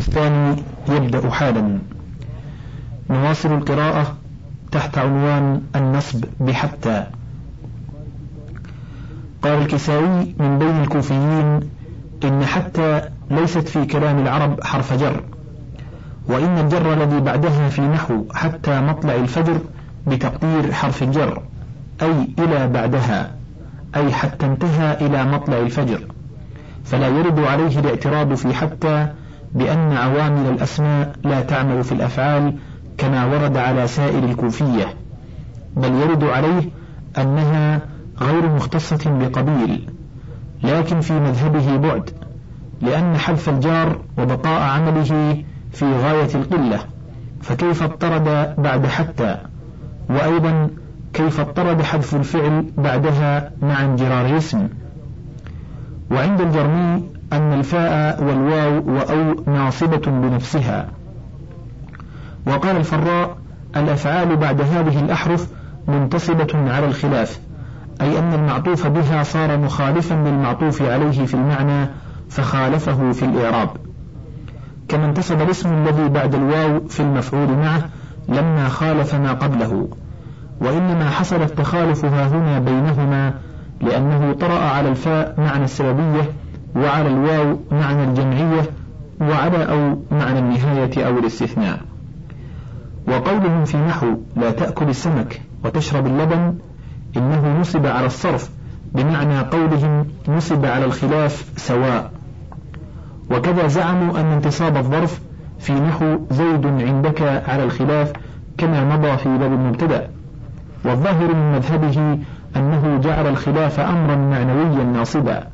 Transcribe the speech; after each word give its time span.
الثاني 0.00 0.62
يبدأ 0.88 1.30
حالا. 1.30 1.78
نواصل 3.10 3.52
القراءة 3.52 4.16
تحت 4.72 4.98
عنوان 4.98 5.62
النصب 5.76 6.24
بحتى. 6.40 7.06
قال 9.42 9.62
الكسائي 9.62 10.34
من 10.38 10.58
بين 10.58 10.80
الكوفيين 10.82 11.60
إن 12.24 12.44
حتى 12.44 13.02
ليست 13.30 13.68
في 13.68 13.84
كلام 13.84 14.18
العرب 14.18 14.64
حرف 14.64 14.92
جر 14.92 15.22
وإن 16.28 16.58
الجر 16.58 16.92
الذي 16.92 17.20
بعدها 17.20 17.68
في 17.68 17.80
نحو 17.80 18.24
حتى 18.34 18.80
مطلع 18.80 19.14
الفجر 19.14 19.58
بتقدير 20.06 20.72
حرف 20.72 21.02
الجر 21.02 21.42
أي 22.02 22.28
إلى 22.38 22.68
بعدها 22.68 23.34
أي 23.96 24.12
حتى 24.12 24.46
انتهى 24.46 25.06
إلى 25.06 25.24
مطلع 25.24 25.58
الفجر. 25.58 26.06
فلا 26.84 27.08
يرد 27.08 27.38
عليه 27.38 27.78
الاعتراض 27.78 28.34
في 28.34 28.54
حتى 28.54 29.12
بأن 29.54 29.92
عوامل 29.92 30.50
الأسماء 30.50 31.12
لا 31.24 31.40
تعمل 31.40 31.84
في 31.84 31.92
الأفعال 31.92 32.54
كما 32.98 33.24
ورد 33.26 33.56
على 33.56 33.86
سائر 33.86 34.24
الكوفية 34.24 34.94
بل 35.76 35.92
يرد 35.92 36.24
عليه 36.24 36.62
أنها 37.18 37.80
غير 38.20 38.48
مختصة 38.54 39.18
بقبيل 39.18 39.88
لكن 40.62 41.00
في 41.00 41.12
مذهبه 41.12 41.76
بعد 41.76 42.10
لأن 42.82 43.16
حذف 43.16 43.48
الجار 43.48 44.00
وبقاء 44.18 44.62
عمله 44.62 45.42
في 45.72 45.84
غاية 45.84 46.34
القلة 46.34 46.78
فكيف 47.42 47.82
اضطرد 47.82 48.54
بعد 48.58 48.86
حتى؟ 48.86 49.38
وأيضا 50.10 50.70
كيف 51.12 51.40
اضطرد 51.40 51.82
حذف 51.82 52.14
الفعل 52.14 52.64
بعدها 52.78 53.50
مع 53.62 53.84
انجرار 53.84 54.26
الاسم؟ 54.26 54.68
وعند 56.10 56.40
الجرمي 56.40 57.02
أن 57.32 57.52
الفاء 57.52 58.24
والواو 58.24 58.82
وأو 58.86 59.44
ناصبة 59.46 60.02
بنفسها. 60.06 60.88
وقال 62.46 62.76
الفراء 62.76 63.36
الأفعال 63.76 64.36
بعد 64.36 64.60
هذه 64.60 65.00
الأحرف 65.00 65.48
منتصبة 65.88 66.72
على 66.72 66.86
الخلاف 66.86 67.40
أي 68.00 68.18
أن 68.18 68.32
المعطوف 68.32 68.86
بها 68.86 69.22
صار 69.22 69.58
مخالفا 69.58 70.14
للمعطوف 70.14 70.82
عليه 70.82 71.26
في 71.26 71.34
المعنى 71.34 71.88
فخالفه 72.28 73.12
في 73.12 73.24
الإعراب. 73.24 73.68
كما 74.88 75.04
انتصب 75.04 75.40
الاسم 75.42 75.72
الذي 75.72 76.08
بعد 76.08 76.34
الواو 76.34 76.80
في 76.88 77.00
المفعول 77.00 77.48
معه 77.48 77.82
لما 78.28 78.68
خالف 78.68 79.14
ما 79.14 79.32
قبله. 79.32 79.88
وإنما 80.60 81.10
حصل 81.10 81.42
التخالف 81.42 82.04
هنا 82.04 82.58
بينهما 82.58 83.34
لأنه 83.80 84.32
طرأ 84.32 84.58
على 84.58 84.88
الفاء 84.88 85.34
معنى 85.38 85.64
السببية 85.64 86.30
وعلى 86.76 87.08
الواو 87.08 87.58
معنى 87.70 88.04
الجمعية 88.04 88.62
وعلى 89.20 89.64
أو 89.64 89.98
معنى 90.10 90.38
النهاية 90.38 91.06
أو 91.06 91.18
الاستثناء. 91.18 91.80
وقولهم 93.08 93.64
في 93.64 93.76
نحو 93.76 94.06
لا 94.36 94.50
تأكل 94.50 94.88
السمك 94.88 95.40
وتشرب 95.64 96.06
اللبن 96.06 96.54
إنه 97.16 97.60
نصب 97.60 97.86
على 97.86 98.06
الصرف 98.06 98.50
بمعنى 98.92 99.40
قولهم 99.40 100.06
نصب 100.28 100.66
على 100.66 100.84
الخلاف 100.84 101.44
سواء. 101.56 102.10
وكذا 103.30 103.66
زعموا 103.66 104.20
أن 104.20 104.26
انتصاب 104.26 104.76
الظرف 104.76 105.20
في 105.58 105.72
نحو 105.72 106.18
زيد 106.30 106.66
عندك 106.66 107.22
على 107.22 107.64
الخلاف 107.64 108.12
كما 108.58 108.96
مضى 108.96 109.16
في 109.16 109.38
باب 109.38 109.52
المبتدأ. 109.52 110.08
والظاهر 110.84 111.34
من 111.34 111.52
مذهبه 111.52 112.18
أنه 112.56 113.00
جعل 113.02 113.26
الخلاف 113.26 113.80
أمرا 113.80 114.16
معنويا 114.16 114.84
ناصبا. 114.84 115.49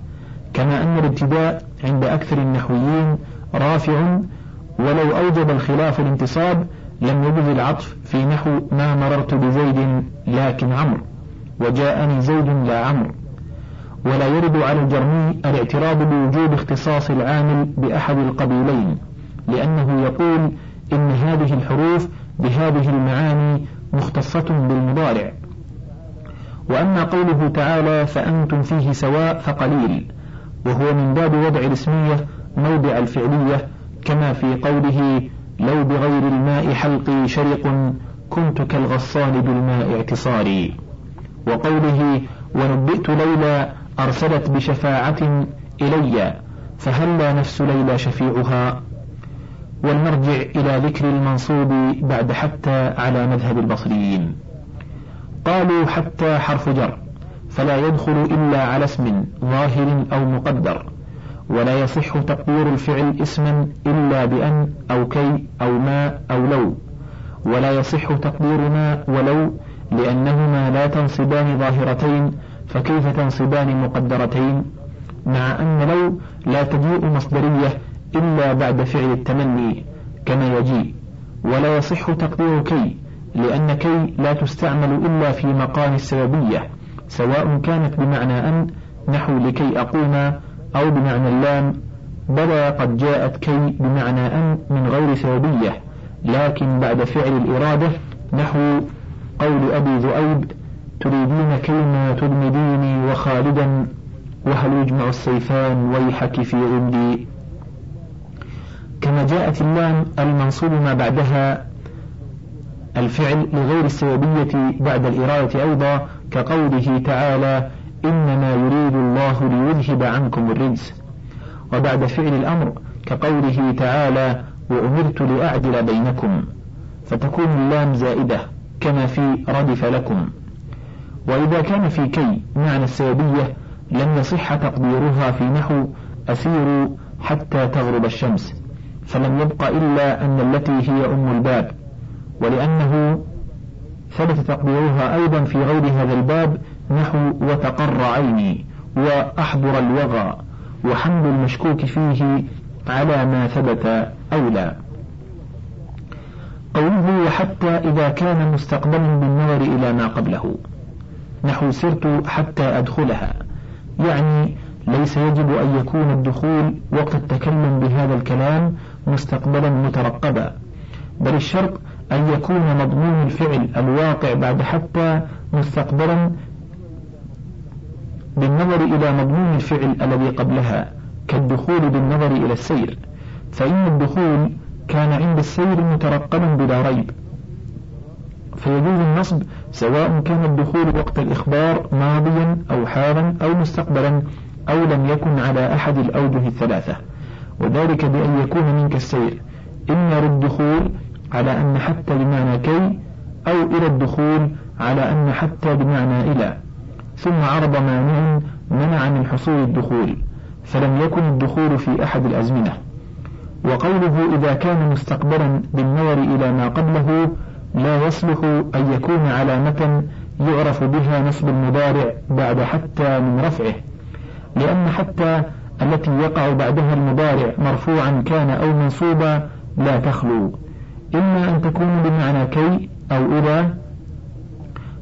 كما 0.57 0.83
أن 0.83 0.99
الابتداء 0.99 1.63
عند 1.85 2.05
أكثر 2.05 2.39
النحويين 2.39 3.19
رافع 3.55 4.19
ولو 4.79 5.17
أوجب 5.17 5.51
الخلاف 5.51 6.01
الانتصاب 6.01 6.67
لم 7.01 7.25
يجز 7.25 7.49
العطف 7.49 7.97
في 8.05 8.25
نحو 8.25 8.61
ما 8.73 8.95
مررت 8.97 9.35
بزيد 9.35 10.05
لكن 10.27 10.73
عمرو 10.73 11.01
وجاءني 11.61 12.21
زيد 12.21 12.49
لا 12.49 12.87
عمرو. 12.87 13.11
ولا 14.05 14.27
يرد 14.27 14.57
على 14.57 14.81
الجرمي 14.81 15.31
الاعتراض 15.31 16.03
بوجوب 16.03 16.53
اختصاص 16.53 17.11
العامل 17.11 17.65
بأحد 17.77 18.19
القبيلين 18.19 18.99
لأنه 19.49 20.03
يقول 20.03 20.53
إن 20.93 21.11
هذه 21.11 21.55
الحروف 21.55 22.09
بهذه 22.39 22.89
المعاني 22.89 23.67
مختصة 23.93 24.41
بالمضارع. 24.41 25.33
وأما 26.71 27.05
قوله 27.05 27.49
تعالى 27.49 28.07
فأنتم 28.07 28.63
فيه 28.63 28.93
سواء 28.93 29.39
فقليل. 29.39 30.16
وهو 30.67 30.95
من 30.95 31.15
باب 31.15 31.35
وضع 31.35 31.61
الاسمية 31.61 32.27
موضع 32.57 32.99
الفعلية 32.99 33.69
كما 34.05 34.33
في 34.33 34.55
قوله 34.55 35.23
لو 35.61 35.85
بغير 35.85 36.29
الماء 36.29 36.75
حلقي 36.75 37.29
شرق 37.29 37.93
كنت 38.31 38.63
كالغصان 38.63 39.41
بالماء 39.41 39.97
اعتصاري 39.97 40.75
وقوله 41.47 42.21
ونبئت 42.55 43.11
ليلى 43.11 43.73
أرسلت 43.99 44.51
بشفاعة 44.51 45.47
إلي 45.83 46.35
فهلا 46.79 47.33
نفس 47.33 47.63
ليلى 47.63 47.99
شفيعها؟ 47.99 48.83
والمرجع 49.85 50.37
إلى 50.57 50.81
ذكر 50.87 51.09
المنصوب 51.09 51.69
بعد 52.03 52.33
حتى 52.33 52.95
على 52.99 53.27
مذهب 53.27 53.59
البصريين. 53.59 54.37
قالوا 55.47 55.87
حتى 55.87 56.39
حرف 56.39 56.69
جر. 56.69 56.99
فلا 57.57 57.77
يدخل 57.77 58.13
إلا 58.13 58.63
على 58.63 58.85
اسم 58.85 59.25
ظاهر 59.41 60.05
أو 60.13 60.25
مقدر 60.25 60.87
ولا 61.49 61.81
يصح 61.81 62.19
تقدير 62.19 62.69
الفعل 62.69 63.17
اسما 63.23 63.69
إلا 63.87 64.25
بأن 64.25 64.69
أو 64.91 65.09
كي 65.09 65.47
أو 65.63 65.79
ما 65.79 66.19
أو 66.31 66.47
لو 66.47 66.75
ولا 67.45 67.71
يصح 67.73 68.17
تقدير 68.17 68.61
ما 68.61 69.05
ولو 69.09 69.53
لأنهما 69.93 70.71
لا 70.71 70.87
تنصبان 70.87 71.59
ظاهرتين 71.59 72.33
فكيف 72.69 73.07
تنصبان 73.07 73.83
مقدرتين؟ 73.83 74.65
مع 75.27 75.59
أن 75.61 75.89
لو 75.89 76.19
لا 76.53 76.63
تجيء 76.63 77.07
مصدرية 77.07 77.79
إلا 78.17 78.53
بعد 78.53 78.83
فعل 78.83 79.13
التمني 79.13 79.85
كما 80.27 80.59
يجيء 80.59 80.95
ولا 81.45 81.77
يصح 81.77 82.13
تقدير 82.13 82.63
كي 82.63 82.97
لأن 83.35 83.75
كي 83.75 84.15
لا 84.19 84.33
تستعمل 84.33 85.07
إلا 85.07 85.33
في 85.33 85.47
مقام 85.47 85.95
السببية. 85.95 86.76
سواء 87.09 87.59
كانت 87.63 87.95
بمعنى 88.01 88.49
أن 88.49 88.67
نحو 89.09 89.39
لكي 89.39 89.81
أقوم 89.81 90.15
أو 90.77 90.91
بمعنى 90.91 91.29
اللام 91.29 91.73
بلى 92.29 92.69
قد 92.69 92.97
جاءت 92.97 93.37
كي 93.37 93.77
بمعنى 93.81 94.27
أن 94.27 94.59
من 94.71 94.87
غير 94.87 95.15
سببية 95.15 95.81
لكن 96.25 96.81
بعد 96.81 97.05
فعل 97.05 97.37
الإرادة 97.37 97.89
نحو 98.33 98.81
قول 99.39 99.73
أبي 99.73 99.97
ذؤيب 99.97 100.53
تريدين 101.01 101.57
كيما 101.63 102.13
تدمديني 102.21 103.11
وخالدا 103.11 103.87
وهل 104.47 104.73
يجمع 104.73 105.09
السيفان 105.09 105.95
ويحك 105.95 106.43
في 106.43 106.57
عندي؟ 106.57 107.27
كما 109.01 109.27
جاءت 109.27 109.61
اللام 109.61 110.05
المنصوب 110.19 110.73
ما 110.73 110.95
بعدها 110.95 111.67
الفعل 112.97 113.49
لغير 113.53 113.85
السببية 113.85 114.75
بعد 114.81 115.07
الإرادة 115.07 115.63
أيضا 115.63 116.07
كقوله 116.31 116.99
تعالى 117.05 117.71
إنما 118.05 118.51
يريد 118.55 118.95
الله 118.95 119.49
ليذهب 119.49 120.03
عنكم 120.03 120.51
الرجس. 120.51 120.95
وبعد 121.73 122.07
فعل 122.07 122.35
الأمر 122.35 122.73
كقوله 123.07 123.73
تعالى 123.73 124.43
وأمرت 124.71 125.23
لأعدل 125.23 125.83
بينكم 125.83 126.43
فتكون 127.07 127.45
اللام 127.45 127.95
زائدة 127.95 128.41
كما 128.81 129.07
في 129.07 129.45
ردف 129.49 129.85
لكم. 129.85 130.29
وإذا 131.29 131.61
كان 131.61 131.89
في 131.89 132.07
كي 132.09 132.43
معنى 132.57 132.85
السببية 132.85 133.55
لم 133.91 134.19
يصح 134.19 134.55
تقديرها 134.55 135.31
في 135.31 135.45
نحو 135.45 135.87
أسير 136.29 136.89
حتى 137.21 137.69
تغرب 137.69 138.05
الشمس 138.05 138.55
فلم 139.07 139.41
يبق 139.41 139.69
إلا 139.69 140.25
أن 140.25 140.41
التي 140.41 140.73
هي 140.73 141.07
أم 141.07 141.37
الباب 141.37 141.71
ولأنه 142.41 143.21
ثبت 144.11 144.41
تقديرها 144.41 145.15
أيضا 145.15 145.45
في 145.45 145.59
غير 145.59 145.87
هذا 145.87 146.13
الباب 146.15 146.59
نحو 146.91 147.19
وتقر 147.41 148.05
عيني 148.05 148.65
وأحضر 148.97 149.79
الوغى 149.79 150.37
وحمل 150.85 151.27
المشكوك 151.27 151.85
فيه 151.85 152.45
على 152.89 153.27
ما 153.27 153.47
ثبت 153.47 154.13
أولى. 154.33 154.77
قوله 156.75 157.25
وحتى 157.27 157.69
إذا 157.69 158.09
كان 158.09 158.53
مستقبلا 158.53 159.17
بالنظر 159.17 159.61
إلى 159.61 159.93
ما 159.93 160.07
قبله. 160.07 160.57
نحو 161.45 161.71
سرت 161.71 162.27
حتى 162.27 162.63
أدخلها. 162.63 163.35
يعني 163.99 164.57
ليس 164.87 165.17
يجب 165.17 165.51
أن 165.55 165.77
يكون 165.77 166.11
الدخول 166.11 166.75
وقت 166.93 167.15
التكلم 167.15 167.81
بهذا 167.81 168.15
الكلام 168.15 168.77
مستقبلا 169.07 169.71
مترقبا 169.71 170.53
بل 171.21 171.35
الشرط 171.35 171.81
أن 172.13 172.29
يكون 172.29 172.77
مضمون 172.79 173.23
الفعل 173.23 173.69
الواقع 173.77 174.35
بعد 174.35 174.63
حتى 174.63 175.21
مستقبلا 175.53 176.31
بالنظر 178.37 178.85
إلى 178.85 179.13
مضمون 179.13 179.55
الفعل 179.55 179.97
الذي 180.03 180.29
قبلها 180.29 180.93
كالدخول 181.29 181.91
بالنظر 181.91 182.27
إلى 182.27 182.53
السير. 182.53 182.99
فإن 183.53 183.87
الدخول 183.87 184.51
كان 184.89 185.23
عند 185.23 185.39
السير 185.39 185.81
مترقبا 185.81 186.55
بلا 186.55 186.83
ريب. 186.89 187.11
فيجوز 188.57 189.01
النصب 189.01 189.43
سواء 189.73 190.21
كان 190.21 190.45
الدخول 190.45 190.97
وقت 190.97 191.19
الإخبار 191.19 191.87
ماضيا 191.93 192.59
أو 192.71 192.87
حالا 192.87 193.35
أو 193.43 193.55
مستقبلا 193.55 194.23
أو 194.69 194.85
لم 194.85 195.07
يكن 195.07 195.39
على 195.39 195.75
أحد 195.75 195.99
الأوجه 195.99 196.49
الثلاثة. 196.49 196.97
وذلك 197.61 198.05
بأن 198.05 198.39
يكون 198.45 198.75
منك 198.75 198.95
السير. 198.97 199.43
إما 199.91 200.21
للدخول 200.21 200.91
على 201.33 201.61
أن 201.61 201.79
حتى 201.79 202.15
بمعنى 202.19 202.59
كي 202.59 202.99
أو 203.47 203.63
إلى 203.77 203.87
الدخول 203.87 204.51
على 204.81 205.11
أن 205.11 205.33
حتى 205.33 205.75
بمعنى 205.75 206.33
إلى. 206.33 206.57
ثم 207.17 207.33
عرض 207.33 207.77
مانع 207.77 208.41
منع 208.71 209.09
من 209.09 209.27
حصول 209.27 209.63
الدخول 209.63 210.17
فلم 210.65 211.01
يكن 211.01 211.23
الدخول 211.23 211.79
في 211.79 212.05
أحد 212.05 212.27
الأزمنة. 212.27 212.73
وقوله 213.65 214.35
إذا 214.35 214.55
كان 214.55 214.91
مستقبلا 214.91 215.63
بالنظر 215.75 216.13
إلى 216.13 216.53
ما 216.53 216.69
قبله 216.69 217.29
لا 217.75 218.07
يصلح 218.07 218.39
أن 218.75 218.93
يكون 218.93 219.27
علامة 219.27 220.03
يعرف 220.41 220.85
بها 220.85 221.29
نصب 221.29 221.49
المضارع 221.49 222.13
بعد 222.31 222.61
حتى 222.61 223.21
من 223.21 223.41
رفعه 223.45 223.75
لأن 224.57 224.89
حتى 224.89 225.43
التي 225.83 226.11
يقع 226.11 226.53
بعدها 226.53 226.95
المضارع 226.95 227.53
مرفوعا 227.59 228.23
كان 228.27 228.51
أو 228.51 228.73
منصوبا 228.73 229.49
لا 229.77 229.97
تخلو. 229.97 230.66
إما 231.19 231.49
أن 231.49 231.63
تكون 231.63 232.03
بمعنى 232.05 232.47
كي 232.47 232.89
أو 233.13 233.39
إلى 233.39 233.75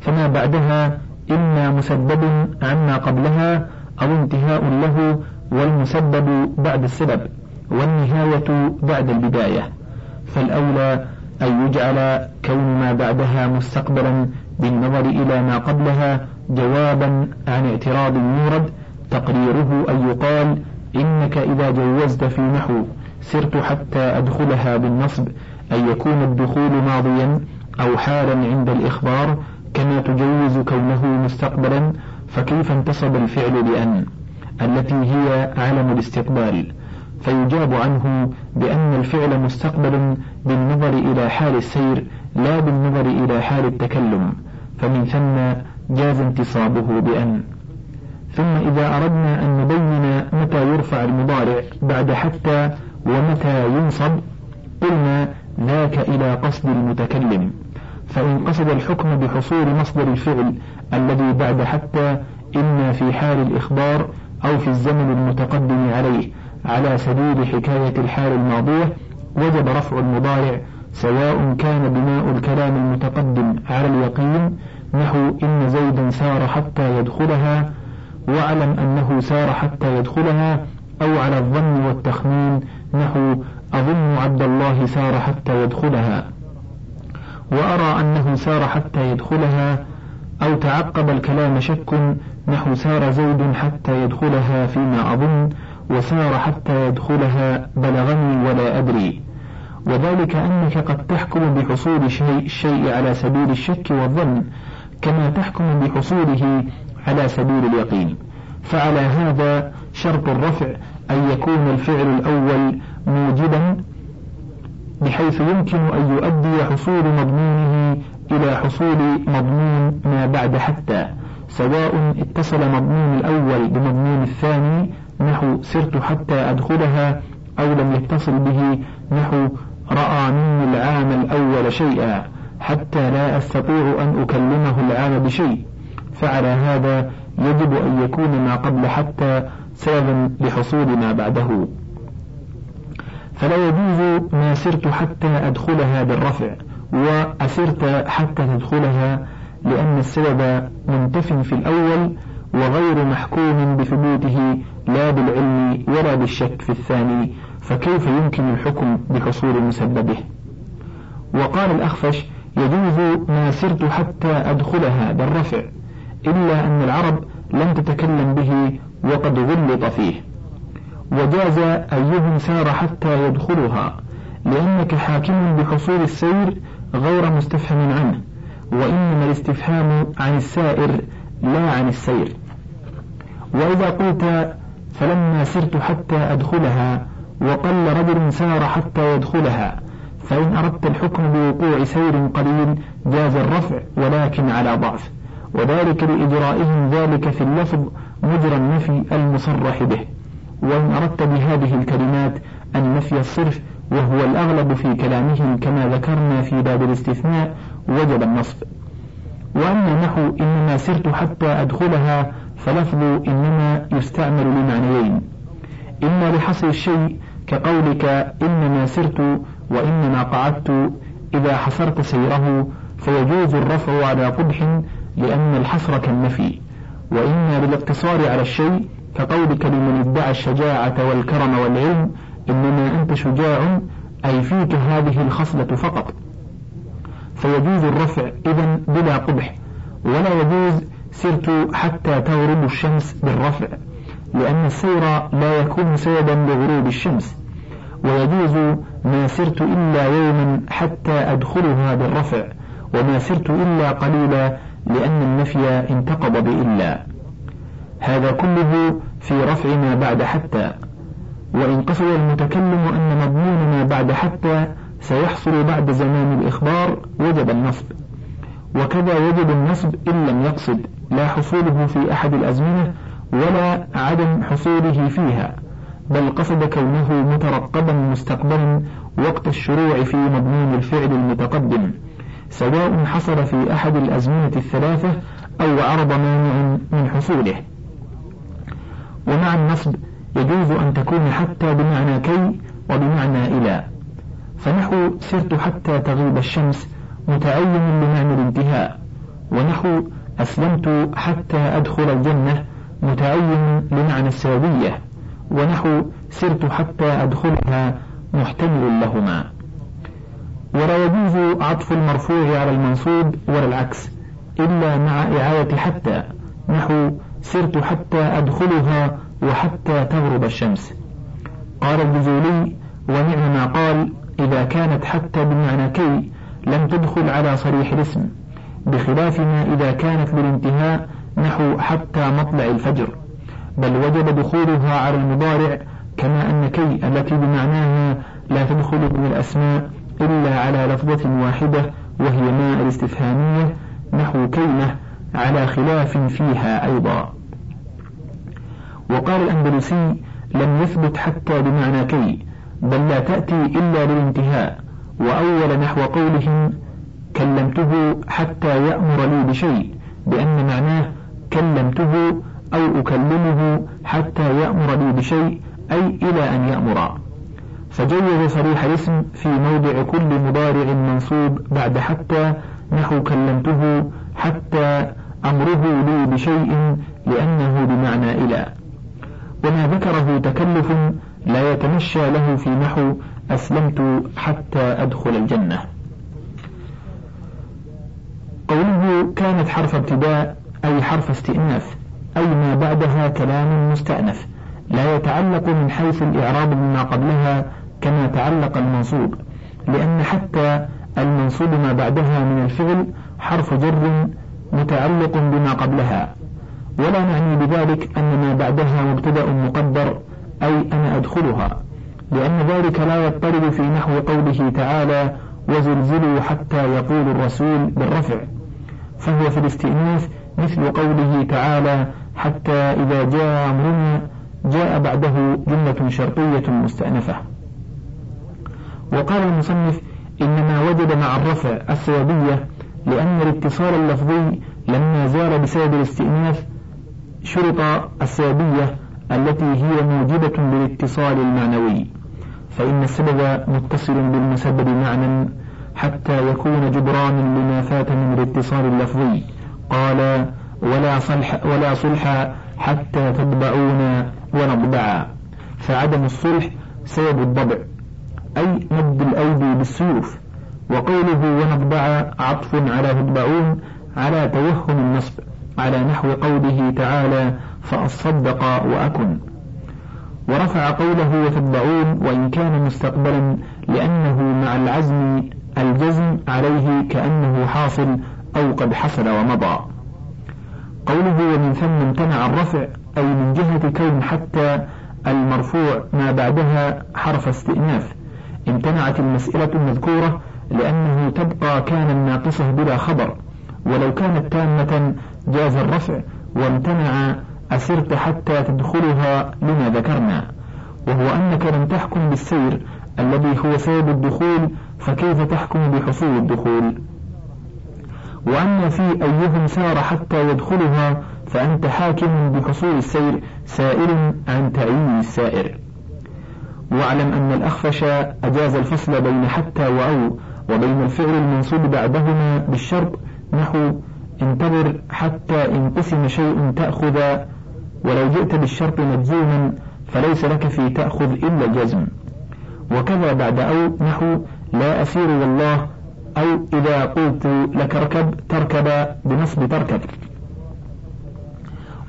فما 0.00 0.26
بعدها 0.26 0.98
إما 1.30 1.70
مسبب 1.70 2.20
عما 2.62 2.96
قبلها 2.96 3.66
أو 4.02 4.12
انتهاء 4.12 4.62
له 4.64 5.18
والمسبب 5.52 6.54
بعد 6.58 6.84
السبب 6.84 7.20
والنهاية 7.70 8.72
بعد 8.82 9.10
البداية. 9.10 9.68
فالأولى 10.26 11.04
أن 11.42 11.66
يجعل 11.66 12.28
كون 12.44 12.78
ما 12.80 12.92
بعدها 12.92 13.46
مستقبلا 13.46 14.26
بالنظر 14.60 15.00
إلى 15.00 15.42
ما 15.42 15.58
قبلها 15.58 16.26
جوابا 16.50 17.28
عن 17.48 17.66
اعتراض 17.66 18.14
يورد 18.16 18.70
تقريره 19.10 19.86
أن 19.88 20.08
يقال 20.08 20.58
إنك 20.96 21.38
إذا 21.38 21.70
جوزت 21.70 22.24
في 22.24 22.40
نحو 22.40 22.74
سرت 23.20 23.56
حتى 23.56 23.98
أدخلها 23.98 24.76
بالنصب 24.76 25.28
أن 25.72 25.88
يكون 25.88 26.22
الدخول 26.22 26.70
ماضيا 26.70 27.40
أو 27.80 27.96
حالا 27.96 28.48
عند 28.50 28.68
الإخبار 28.68 29.36
كما 29.74 30.00
تجوز 30.00 30.58
كونه 30.58 31.06
مستقبلا 31.06 31.92
فكيف 32.28 32.72
انتصب 32.72 33.16
الفعل 33.16 33.62
بأن؟ 33.62 34.04
التي 34.62 34.94
هي 34.94 35.52
علم 35.56 35.92
الاستقبال. 35.92 36.72
فيجاب 37.20 37.74
عنه 37.74 38.30
بأن 38.56 38.94
الفعل 38.94 39.40
مستقبل 39.40 40.16
بالنظر 40.44 40.88
إلى 40.88 41.30
حال 41.30 41.56
السير 41.56 42.06
لا 42.36 42.60
بالنظر 42.60 43.06
إلى 43.06 43.42
حال 43.42 43.64
التكلم. 43.64 44.32
فمن 44.78 45.04
ثم 45.04 45.36
جاز 45.94 46.20
انتصابه 46.20 47.00
بأن. 47.00 47.42
ثم 48.32 48.42
إذا 48.42 48.96
أردنا 48.96 49.44
أن 49.44 49.60
نبين 49.60 50.24
متى 50.42 50.68
يرفع 50.68 51.04
المضارع 51.04 51.62
بعد 51.82 52.12
حتى 52.12 52.70
ومتى 53.06 53.66
ينصب 53.66 54.10
قلنا 54.82 55.28
ذاك 55.60 55.98
إلى 56.08 56.34
قصد 56.34 56.68
المتكلم 56.68 57.50
فإن 58.08 58.38
قصد 58.46 58.68
الحكم 58.68 59.16
بحصول 59.16 59.68
مصدر 59.80 60.02
الفعل 60.02 60.54
الذي 60.92 61.32
بعد 61.32 61.62
حتى 61.62 62.16
إما 62.56 62.92
في 62.92 63.12
حال 63.12 63.38
الإخبار 63.42 64.08
أو 64.44 64.58
في 64.58 64.68
الزمن 64.68 65.10
المتقدم 65.10 65.90
عليه 65.92 66.30
على 66.64 66.98
سبيل 66.98 67.46
حكاية 67.46 67.98
الحال 67.98 68.32
الماضية 68.32 68.92
وجب 69.36 69.68
رفع 69.68 69.98
المضارع 69.98 70.60
سواء 70.92 71.54
كان 71.58 71.92
بناء 71.92 72.30
الكلام 72.36 72.76
المتقدم 72.76 73.56
على 73.70 73.86
اليقين 73.86 74.56
نحو 74.94 75.18
إن 75.42 75.68
زيدا 75.68 76.10
سار 76.10 76.46
حتى 76.46 76.98
يدخلها 76.98 77.70
واعلم 78.28 78.76
أنه 78.78 79.20
سار 79.20 79.52
حتى 79.52 79.98
يدخلها 79.98 80.60
أو 81.02 81.18
على 81.18 81.38
الظن 81.38 81.86
والتخمين 81.86 82.60
نحو 82.94 83.34
أظن 83.74 84.16
عبد 84.18 84.42
الله 84.42 84.86
سار 84.86 85.20
حتى 85.20 85.62
يدخلها. 85.62 86.24
وأرى 87.52 88.00
أنه 88.00 88.34
سار 88.34 88.66
حتى 88.66 89.10
يدخلها 89.10 89.78
أو 90.42 90.54
تعقب 90.54 91.10
الكلام 91.10 91.60
شك 91.60 92.16
نحو 92.48 92.74
سار 92.74 93.10
زيد 93.10 93.52
حتى 93.52 94.04
يدخلها 94.04 94.66
فيما 94.66 95.12
أظن 95.14 95.50
وسار 95.90 96.38
حتى 96.38 96.88
يدخلها 96.88 97.68
بلغني 97.76 98.48
ولا 98.48 98.78
أدري. 98.78 99.20
وذلك 99.86 100.36
أنك 100.36 100.78
قد 100.78 101.06
تحكم 101.06 101.54
بحصول 101.54 102.10
شيء 102.10 102.38
الشيء 102.44 102.94
على 102.94 103.14
سبيل 103.14 103.50
الشك 103.50 103.90
والظن 103.90 104.44
كما 105.02 105.30
تحكم 105.30 105.80
بحصوله 105.80 106.64
على 107.06 107.28
سبيل 107.28 107.64
اليقين. 107.66 108.16
فعلى 108.62 109.00
هذا 109.00 109.72
شرط 109.92 110.28
الرفع 110.28 110.66
أن 111.10 111.30
يكون 111.30 111.70
الفعل 111.70 112.18
الأول 112.18 112.78
موجبا 113.06 113.76
بحيث 115.02 115.40
يمكن 115.40 115.78
أن 115.78 116.12
يؤدي 116.12 116.64
حصول 116.64 117.04
مضمونه 117.04 117.96
إلى 118.32 118.56
حصول 118.56 118.98
مضمون 119.26 120.00
ما 120.04 120.26
بعد 120.26 120.56
حتى 120.56 121.06
سواء 121.48 122.14
اتصل 122.18 122.70
مضمون 122.70 123.18
الأول 123.18 123.68
بمضمون 123.68 124.22
الثاني 124.22 124.90
نحو 125.20 125.62
سرت 125.62 125.96
حتى 125.96 126.34
أدخلها 126.34 127.20
أو 127.58 127.72
لم 127.72 127.92
يتصل 127.94 128.38
به 128.38 128.78
نحو 129.12 129.48
رأى 129.90 130.32
مني 130.32 130.64
العام 130.64 131.10
الأول 131.20 131.72
شيئا 131.72 132.24
حتى 132.60 133.10
لا 133.10 133.38
أستطيع 133.38 134.02
أن 134.02 134.22
أكلمه 134.22 134.74
العام 134.90 135.18
بشيء 135.18 135.64
فعلى 136.14 136.48
هذا 136.48 137.10
يجب 137.38 137.72
أن 137.72 138.02
يكون 138.02 138.30
ما 138.44 138.54
قبل 138.54 138.86
حتى 138.86 139.42
سببا 139.74 140.30
لحصول 140.40 140.86
ما 140.86 141.12
بعده. 141.12 141.68
فلا 143.34 143.56
يجوز 143.68 144.28
ما 144.32 144.54
سرت 144.54 144.88
حتى 144.88 145.26
أدخلها 145.26 146.02
بالرفع 146.02 146.50
وأسرت 146.92 148.04
حتى 148.08 148.46
تدخلها 148.46 149.26
لأن 149.64 149.98
السبب 149.98 150.68
منتف 150.88 151.32
في 151.32 151.54
الأول 151.54 152.16
وغير 152.54 153.04
محكوم 153.04 153.76
بثبوته 153.76 154.58
لا 154.86 155.10
بالعلم 155.10 155.84
ولا 155.88 156.14
بالشك 156.14 156.62
في 156.62 156.70
الثاني 156.70 157.32
فكيف 157.60 158.06
يمكن 158.06 158.50
الحكم 158.50 158.98
بحصول 159.10 159.62
مسببه؟ 159.62 160.16
وقال 161.34 161.70
الأخفش 161.70 162.24
يجوز 162.56 163.18
ما 163.28 163.50
سرت 163.50 163.84
حتى 163.84 164.28
أدخلها 164.28 165.12
بالرفع 165.12 165.62
إلا 166.26 166.66
أن 166.66 166.82
العرب 166.82 167.24
لم 167.52 167.74
تتكلم 167.74 168.34
به 168.34 168.78
وقد 169.04 169.38
غلط 169.38 169.84
فيه. 169.84 170.33
وجاز 171.12 171.58
أيهم 171.92 172.38
سار 172.38 172.68
حتى 172.70 173.26
يدخلها 173.28 173.96
لأنك 174.44 174.94
حاكم 174.94 175.56
بحصول 175.56 176.02
السير 176.02 176.56
غير 176.94 177.32
مستفهم 177.32 177.92
عنه 177.92 178.20
وإنما 178.72 179.24
الاستفهام 179.24 180.06
عن 180.18 180.36
السائر 180.36 181.00
لا 181.42 181.70
عن 181.70 181.88
السير. 181.88 182.36
وإذا 183.54 183.90
قلت 183.90 184.54
فلما 184.94 185.44
سرت 185.44 185.76
حتى 185.76 186.16
أدخلها 186.16 187.06
وقل 187.40 187.92
رجل 187.96 188.32
سار 188.32 188.64
حتى 188.64 189.14
يدخلها 189.14 189.80
فإن 190.28 190.56
أردت 190.56 190.86
الحكم 190.86 191.22
بوقوع 191.32 191.84
سير 191.84 192.26
قليل 192.34 192.78
جاز 193.06 193.36
الرفع 193.36 193.78
ولكن 193.96 194.50
على 194.50 194.76
ضعف. 194.76 195.10
وذلك 195.54 196.02
لإجرائهم 196.02 196.90
ذلك 196.90 197.30
في 197.30 197.40
اللفظ 197.40 197.78
مجرى 198.22 198.56
النفي 198.56 199.02
المصرح 199.12 199.82
به. 199.82 200.13
وإن 200.64 200.92
أردت 200.92 201.22
بهذه 201.22 201.74
الكلمات 201.74 202.34
النفي 202.76 203.20
الصرف 203.20 203.60
وهو 203.90 204.24
الأغلب 204.24 204.74
في 204.74 204.94
كلامهم 204.94 205.56
كما 205.56 205.88
ذكرنا 205.88 206.42
في 206.42 206.62
باب 206.62 206.82
الاستثناء 206.82 207.54
وجب 207.88 208.22
النصب. 208.22 208.56
وأما 209.54 210.04
نحو 210.04 210.36
إنما 210.40 210.76
سرت 210.76 211.08
حتى 211.08 211.46
أدخلها 211.46 212.32
فلفظ 212.56 213.02
إنما 213.28 213.86
يستعمل 213.92 214.46
لمعنيين. 214.46 215.20
إما 216.02 216.36
لحصر 216.36 216.68
الشيء 216.68 217.16
كقولك 217.46 218.34
إنما 218.42 218.86
سرت 218.86 219.40
وإنما 219.70 220.22
قعدت 220.22 220.92
إذا 221.34 221.56
حصرت 221.56 222.00
سيره 222.00 222.68
فيجوز 222.98 223.54
الرفع 223.54 224.06
على 224.06 224.26
قبح 224.26 224.80
لأن 225.16 225.56
الحصر 225.56 225.98
كالنفي. 225.98 226.60
وإما 227.10 227.58
بالاقتصار 227.58 228.28
على 228.28 228.42
الشيء 228.42 228.88
كقولك 229.14 229.66
لمن 229.66 230.00
ادعى 230.06 230.30
الشجاعة 230.30 231.08
والكرم 231.08 231.58
والعلم 231.58 232.10
إنما 232.50 233.00
أنت 233.00 233.14
شجاع 233.14 233.78
أي 234.24 234.42
فيك 234.42 234.74
هذه 234.74 235.22
الخصلة 235.22 235.76
فقط. 235.76 236.14
فيجوز 237.36 237.84
الرفع 237.84 238.22
إذا 238.46 238.80
بلا 238.88 239.16
قبح 239.16 239.54
ولا 240.04 240.40
يجوز 240.40 240.82
سرت 241.12 241.74
حتى 241.74 242.20
تغرب 242.20 242.64
الشمس 242.64 243.12
بالرفع 243.12 243.66
لأن 244.34 244.66
السير 244.66 245.00
لا 245.32 245.60
يكون 245.60 245.96
سببا 245.96 246.32
لغروب 246.32 246.86
الشمس. 246.86 247.36
ويجوز 248.04 248.76
ما 249.04 249.26
سرت 249.26 249.62
إلا 249.62 250.06
يوما 250.06 250.60
حتى 250.70 251.12
أدخلها 251.12 251.94
بالرفع 251.94 252.44
وما 252.94 253.18
سرت 253.18 253.50
إلا 253.50 253.90
قليلا 253.90 254.56
لأن 254.86 255.22
النفي 255.22 255.68
انتقض 255.90 256.44
بإلا. 256.44 257.06
هذا 258.00 258.30
كله 258.30 259.00
في 259.24 259.44
رفع 259.44 259.76
ما 259.76 259.94
بعد 259.94 260.22
حتى 260.22 260.72
وإن 261.54 261.82
قصد 261.82 262.04
المتكلم 262.04 262.88
أن 262.94 263.18
مضمون 263.18 263.70
ما 263.70 263.84
بعد 263.84 264.12
حتى 264.12 264.66
سيحصل 265.00 265.64
بعد 265.64 265.90
زمان 265.90 266.40
الإخبار 266.40 266.98
وجب 267.20 267.50
النصب. 267.50 267.84
وكذا 268.74 269.28
يجب 269.28 269.50
النصب 269.50 269.94
إن 270.08 270.26
لم 270.26 270.42
يقصد 270.42 270.86
لا 271.10 271.26
حصوله 271.26 271.86
في 271.86 272.12
أحد 272.12 272.34
الأزمنة 272.34 272.94
ولا 273.32 273.86
عدم 273.94 274.42
حصوله 274.42 275.08
فيها 275.08 275.54
بل 276.10 276.34
قصد 276.34 276.64
كونه 276.64 277.12
مترقبا 277.34 277.92
مستقبلا 277.92 278.82
وقت 279.18 279.48
الشروع 279.48 280.04
في 280.04 280.16
مضمون 280.16 280.74
الفعل 280.74 281.12
المتقدم 281.12 281.90
سواء 282.50 283.04
حصل 283.04 283.46
في 283.46 283.72
أحد 283.72 283.96
الأزمنة 283.96 284.52
الثلاثة 284.56 285.12
أو 285.60 285.80
عرض 285.80 286.12
مانع 286.12 286.78
من 286.92 287.10
حصوله. 287.14 287.54
ومع 289.26 289.54
النصب 289.54 289.94
يجوز 290.36 290.70
أن 290.70 290.94
تكون 290.94 291.30
حتى 291.30 291.74
بمعنى 291.74 292.20
كي 292.20 292.60
وبمعنى 292.90 293.46
إلى. 293.46 293.84
فنحو 294.58 295.10
سرت 295.20 295.54
حتى 295.54 295.98
تغيب 295.98 296.36
الشمس 296.36 296.88
متعين 297.28 298.00
لمعنى 298.00 298.34
الانتهاء 298.34 299.00
ونحو 299.52 300.02
أسلمت 300.38 301.10
حتى 301.16 301.56
أدخل 301.56 302.10
الجنة 302.10 302.64
متعين 303.02 303.88
لمعنى 303.92 304.28
السببية. 304.28 304.98
ونحو 305.50 306.02
سرت 306.30 306.64
حتى 306.64 307.04
أدخلها 307.04 307.94
محتمل 308.34 309.00
لهما. 309.00 309.44
ولا 310.74 311.04
يجوز 311.04 311.62
عطف 311.62 311.92
المرفوع 311.92 312.58
على 312.58 312.70
المنصوب 312.70 313.34
ولا 313.48 313.64
العكس 313.64 314.10
إلا 314.60 314.98
مع 314.98 315.22
إعادة 315.22 315.76
حتى. 315.76 316.22
نحو 316.68 317.10
سرت 317.44 317.78
حتى 317.78 318.18
أدخلها 318.18 319.18
وحتى 319.42 320.04
تغرب 320.04 320.44
الشمس. 320.44 320.94
قال 321.80 322.00
الجزولي 322.00 322.76
ونعم 323.08 323.52
ما 323.54 323.64
قال 323.64 324.12
إذا 324.40 324.64
كانت 324.64 325.04
حتى 325.04 325.44
بمعنى 325.44 325.90
كي 325.90 326.30
لم 326.66 326.88
تدخل 326.88 327.28
على 327.28 327.56
صريح 327.56 327.92
الاسم 327.92 328.28
بخلاف 328.86 329.40
ما 329.40 329.62
إذا 329.74 329.92
كانت 329.92 330.34
للانتهاء 330.34 331.08
نحو 331.36 331.78
حتى 331.78 332.30
مطلع 332.30 332.64
الفجر. 332.64 333.08
بل 333.78 333.96
وجب 333.96 334.38
دخولها 334.38 334.98
على 335.00 335.16
المضارع 335.16 335.78
كما 336.16 336.50
أن 336.50 336.68
كي 336.68 337.06
التي 337.06 337.34
بمعناها 337.34 338.16
لا 338.50 338.64
تدخل 338.64 338.98
من 338.98 339.26
الأسماء 339.26 339.90
إلا 340.20 340.60
على 340.60 340.94
لفظة 340.94 341.30
واحدة 341.42 341.90
وهي 342.20 342.52
ما 342.52 342.74
الاستفهامية 342.80 343.76
نحو 344.12 344.48
كلمة 344.50 344.94
على 345.34 345.66
خلاف 345.66 346.18
فيها 346.18 346.86
أيضا. 346.86 347.32
وقال 349.10 349.42
الأندلسي 349.42 350.16
لم 350.54 350.82
يثبت 350.82 351.16
حتى 351.16 351.62
بمعنى 351.62 352.04
كي 352.04 352.46
بل 352.82 353.08
لا 353.08 353.20
تأتي 353.20 353.54
إلا 353.54 354.06
للانتهاء 354.06 354.80
وأول 355.20 355.78
نحو 355.78 356.00
قولهم 356.00 356.72
كلمته 357.36 358.20
حتى 358.28 358.86
يأمر 358.86 359.26
لي 359.26 359.44
بشيء 359.44 359.94
بأن 360.26 360.66
معناه 360.66 361.08
كلمته 361.52 362.42
أو 362.74 362.98
أكلمه 363.00 363.80
حتى 364.04 364.60
يأمر 364.60 364.94
لي 364.94 365.12
بشيء 365.12 365.60
أي 365.92 366.18
إلى 366.22 366.56
أن 366.56 366.68
يأمر. 366.68 367.18
فجوز 367.90 368.50
صريح 368.50 368.84
الاسم 368.84 369.22
في 369.34 369.48
موضع 369.48 370.02
كل 370.02 370.40
مضارع 370.46 370.92
منصوب 370.92 371.60
بعد 371.70 371.98
حتى 371.98 372.52
نحو 372.92 373.22
كلمته 373.22 374.10
حتى 374.36 375.12
أمره 375.44 376.02
لي 376.06 376.26
بشيء 376.26 376.96
لأنه 377.26 377.84
بمعنى 377.84 378.32
إلى. 378.32 378.66
وما 379.64 379.86
ذكره 379.86 380.38
تكلف 380.38 380.92
لا 381.46 381.72
يتمشى 381.72 382.30
له 382.30 382.56
في 382.56 382.70
نحو 382.70 383.14
أسلمت 383.50 384.22
حتى 384.36 384.78
أدخل 384.78 385.30
الجنة. 385.30 385.80
قوله 388.68 389.32
كانت 389.36 389.68
حرف 389.68 389.94
ابتداء 389.94 390.56
أي 390.84 391.02
حرف 391.02 391.30
استئناف 391.30 391.96
أي 392.36 392.46
ما 392.46 392.74
بعدها 392.74 393.28
كلام 393.28 393.92
مستأنف 393.92 394.46
لا 394.90 395.16
يتعلق 395.16 395.68
من 395.68 395.90
حيث 395.90 396.22
الإعراب 396.22 396.70
بما 396.70 397.02
قبلها 397.02 397.64
كما 398.00 398.26
تعلق 398.26 398.76
المنصوب 398.76 399.34
لأن 399.88 400.22
حتى 400.22 400.86
المنصوب 401.18 401.68
ما 401.68 401.92
بعدها 401.92 402.44
من 402.44 402.64
الفعل 402.64 403.06
حرف 403.38 403.74
جر 403.74 404.28
متعلق 404.74 405.32
بما 405.32 405.72
قبلها. 405.72 406.34
ولا 406.98 407.20
نعني 407.24 407.66
بذلك 407.66 408.18
أن 408.18 408.38
ما 408.40 408.54
بعدها 408.54 409.02
مبتدأ 409.02 409.46
مقدر 409.46 410.18
أي 410.62 410.84
أنا 410.92 411.16
أدخلها 411.16 411.80
لأن 412.32 412.60
ذلك 412.68 413.00
لا 413.00 413.26
يضطرب 413.26 413.70
في 413.70 413.82
نحو 413.82 414.18
قوله 414.18 414.70
تعالى 414.70 415.36
وزلزلوا 415.68 416.40
حتى 416.40 416.92
يقول 416.94 417.28
الرسول 417.30 417.86
بالرفع 417.90 418.36
فهو 419.18 419.50
في 419.50 419.58
الاستئناف 419.58 420.28
مثل 420.58 420.90
قوله 420.90 421.46
تعالى 421.48 422.06
حتى 422.36 422.72
إذا 422.72 423.24
جاء 423.24 423.70
أمرنا 423.70 424.20
جاء 424.64 424.98
بعده 424.98 425.58
جملة 425.66 426.08
شرطية 426.08 426.70
مستأنفة 426.70 427.34
وقال 429.12 429.42
المصنف 429.42 430.00
إنما 430.42 430.90
وجد 430.90 431.18
مع 431.18 431.36
الرفع 431.36 431.78
السببية 431.90 432.66
لأن 433.06 433.40
الاتصال 433.42 433.94
اللفظي 433.94 434.60
لما 434.88 435.26
زال 435.26 435.58
بسبب 435.58 435.94
الاستئناف 435.94 436.64
شرط 437.42 437.80
السببية 438.22 438.96
التي 439.32 439.64
هي 439.64 440.02
موجبة 440.02 440.62
للاتصال 440.62 441.40
المعنوي 441.40 442.06
فإن 442.70 443.02
السبب 443.02 443.64
متصل 443.68 444.14
بالمسبب 444.14 444.88
معنى 444.88 445.48
حتى 445.96 446.48
يكون 446.50 446.90
جبرانا 446.90 447.40
لما 447.40 447.82
فات 447.82 448.10
من 448.12 448.32
الاتصال 448.32 448.84
اللفظي. 448.84 449.42
قال 449.90 450.46
ولا 450.82 451.18
صلح 451.18 451.66
ولا 451.66 451.94
صلح 451.94 452.54
حتى 452.78 453.32
تطبعون 453.32 454.30
ونطبعا 454.54 455.26
فعدم 455.78 456.24
الصلح 456.24 456.68
سبب 457.04 457.38
الضبع 457.42 457.76
أي 458.56 458.66
مد 458.90 459.22
الأيدي 459.22 459.74
بالسيوف. 459.74 460.38
وقوله 460.90 461.40
ونطبع 461.62 462.24
عطف 462.38 462.74
على 462.74 463.08
تطبعون 463.08 463.80
على 464.16 464.48
توهم 464.48 464.98
النصب 464.98 465.32
على 465.78 466.04
نحو 466.04 466.32
قوله 466.32 466.92
تعالى 466.96 467.54
فأصدق 467.82 468.62
وأكن. 468.64 469.38
ورفع 470.48 470.90
قوله 470.90 471.44
وتتبعون 471.46 472.26
وإن 472.26 472.50
كان 472.50 472.82
مستقبلا 472.86 473.56
لأنه 473.88 474.42
مع 474.64 474.76
العزم 474.76 475.42
الجزم 475.78 476.36
عليه 476.48 477.08
كأنه 477.08 477.66
حاصل 477.66 478.18
أو 478.56 478.72
قد 478.72 478.92
حصل 478.92 479.28
ومضى. 479.28 479.78
قوله 481.06 481.54
ومن 481.54 481.72
ثم 481.72 481.86
امتنع 481.86 482.46
الرفع 482.46 482.86
أي 483.18 483.22
من 483.22 483.52
جهة 483.52 483.90
كون 483.90 484.22
حتى 484.22 484.80
المرفوع 485.26 486.04
ما 486.12 486.32
بعدها 486.32 487.02
حرف 487.14 487.48
استئناف. 487.48 488.14
امتنعت 488.68 489.20
المسألة 489.20 489.70
المذكورة 489.74 490.40
لأنه 490.70 491.30
تبقى 491.30 491.82
كان 491.82 492.10
الناقصة 492.10 492.70
بلا 492.70 492.96
خبر 492.96 493.36
ولو 493.86 494.14
كانت 494.14 494.52
تامة 494.52 495.14
جاز 495.48 495.76
الرفع 495.76 496.20
وامتنع 496.56 497.34
أسرت 497.72 498.14
حتى 498.14 498.62
تدخلها 498.62 499.50
لما 499.62 499.88
ذكرنا. 499.94 500.44
وهو 501.08 501.34
أنك 501.34 501.66
لم 501.66 501.86
تحكم 501.86 502.30
بالسير 502.30 502.80
الذي 503.18 503.58
هو 503.64 503.76
سبب 503.76 504.08
الدخول 504.08 504.70
فكيف 504.98 505.42
تحكم 505.42 505.90
بحصول 505.90 506.36
الدخول؟ 506.36 506.94
وأما 508.46 508.88
في 508.88 509.02
أيهم 509.02 509.66
سار 509.66 509.96
حتى 509.96 510.50
يدخلها 510.50 511.22
فأنت 511.46 511.86
حاكم 511.86 512.52
بحصول 512.52 512.98
السير 512.98 513.40
سائل 513.66 514.34
عن 514.48 514.72
تعيين 514.72 515.18
السائر. 515.18 515.78
واعلم 516.92 517.32
أن 517.32 517.52
الأخفش 517.52 518.04
أجاز 518.44 518.74
الفصل 518.74 519.20
بين 519.20 519.48
حتى 519.48 519.88
وأو 519.88 520.38
وبين 520.70 521.02
الفعل 521.02 521.34
المنصوب 521.34 521.80
بعدهما 521.80 522.58
بالشرط 522.58 523.18
نحو 523.52 523.92
انتظر 524.42 525.00
حتى 525.10 525.64
إن 525.74 525.90
قسم 525.96 526.28
شيء 526.28 526.72
تأخذ 526.76 527.18
ولو 528.04 528.28
جئت 528.30 528.54
بالشرط 528.54 529.00
مجزوما 529.00 529.72
فليس 530.06 530.44
لك 530.44 530.68
في 530.68 530.90
تأخذ 530.90 531.32
إلا 531.32 531.64
الجزم 531.64 532.06
وكذا 532.90 533.32
بعد 533.32 533.60
أو 533.60 533.96
نحو 534.00 534.38
لا 534.72 535.02
أسير 535.02 535.28
والله 535.28 535.86
أو 536.36 536.66
إذا 536.72 537.04
قلت 537.04 537.46
لك 537.74 537.96
اركب 537.96 538.34
تركب 538.48 539.06
بنصب 539.24 539.68
تركب. 539.68 540.00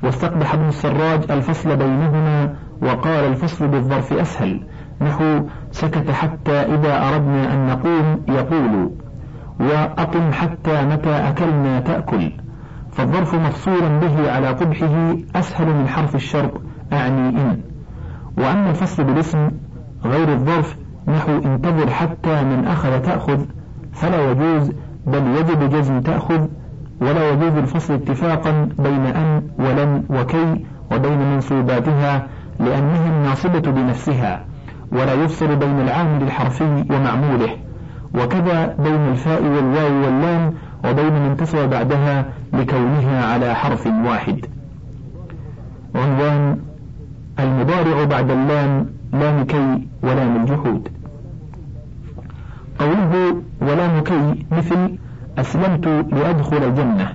واستقبح 0.02 0.54
ابن 0.54 0.68
السراج 0.68 1.30
الفصل 1.30 1.76
بينهما 1.76 2.54
وقال 2.82 3.24
الفصل 3.24 3.68
بالظرف 3.68 4.12
أسهل 4.12 4.60
نحو 5.00 5.40
سكت 5.76 6.10
حتى 6.10 6.52
إذا 6.52 7.08
أردنا 7.08 7.54
أن 7.54 7.66
نقوم 7.66 8.20
يقول 8.28 8.90
وأقم 9.60 10.32
حتى 10.32 10.84
متى 10.84 11.10
أكلنا 11.10 11.80
تأكل. 11.80 12.32
فالظرف 12.92 13.34
مفصولا 13.34 13.88
به 13.98 14.32
على 14.32 14.48
قبحه 14.48 15.16
أسهل 15.36 15.66
من 15.66 15.88
حرف 15.88 16.14
الشرط 16.14 16.50
أعني 16.92 17.28
إن. 17.28 17.60
وأما 18.38 18.70
الفصل 18.70 19.04
بالاسم 19.04 19.48
غير 20.04 20.32
الظرف 20.32 20.76
نحو 21.08 21.32
انتظر 21.44 21.90
حتى 21.90 22.44
من 22.44 22.66
أخذ 22.66 23.02
تأخذ. 23.02 23.44
فلا 23.92 24.30
يجوز 24.30 24.72
بل 25.06 25.26
يجب 25.26 25.70
جزم 25.70 26.00
تأخذ 26.00 26.46
ولا 27.00 27.30
يجوز 27.30 27.56
الفصل 27.56 27.94
اتفاقا 27.94 28.68
بين 28.78 29.06
أن 29.06 29.42
ولن 29.58 30.04
وكي 30.10 30.64
وبين 30.92 31.34
منصوباتها 31.34 32.26
لأنها 32.60 33.08
الناصبة 33.16 33.72
بنفسها. 33.72 34.44
ولا 34.92 35.14
يفصل 35.14 35.56
بين 35.56 35.80
العامل 35.80 36.22
الحرفي 36.22 36.84
ومعموله 36.90 37.56
وكذا 38.14 38.76
بين 38.78 39.08
الفاء 39.12 39.42
والواو 39.42 40.04
واللام 40.04 40.54
وبين 40.84 41.12
من 41.12 41.30
اتصل 41.30 41.68
بعدها 41.68 42.24
لكونها 42.52 43.32
على 43.32 43.54
حرف 43.54 43.86
واحد. 43.86 44.46
عنوان 45.94 46.58
المضارع 47.38 48.04
بعد 48.04 48.30
اللام 48.30 48.86
لام 49.12 49.44
كي 49.44 49.88
ولام 50.02 50.36
الجحود. 50.36 50.88
قوله 52.78 53.42
ولام 53.60 54.00
كي 54.02 54.46
مثل 54.52 54.98
أسلمت 55.38 55.86
لأدخل 56.12 56.56
الجنة 56.56 57.12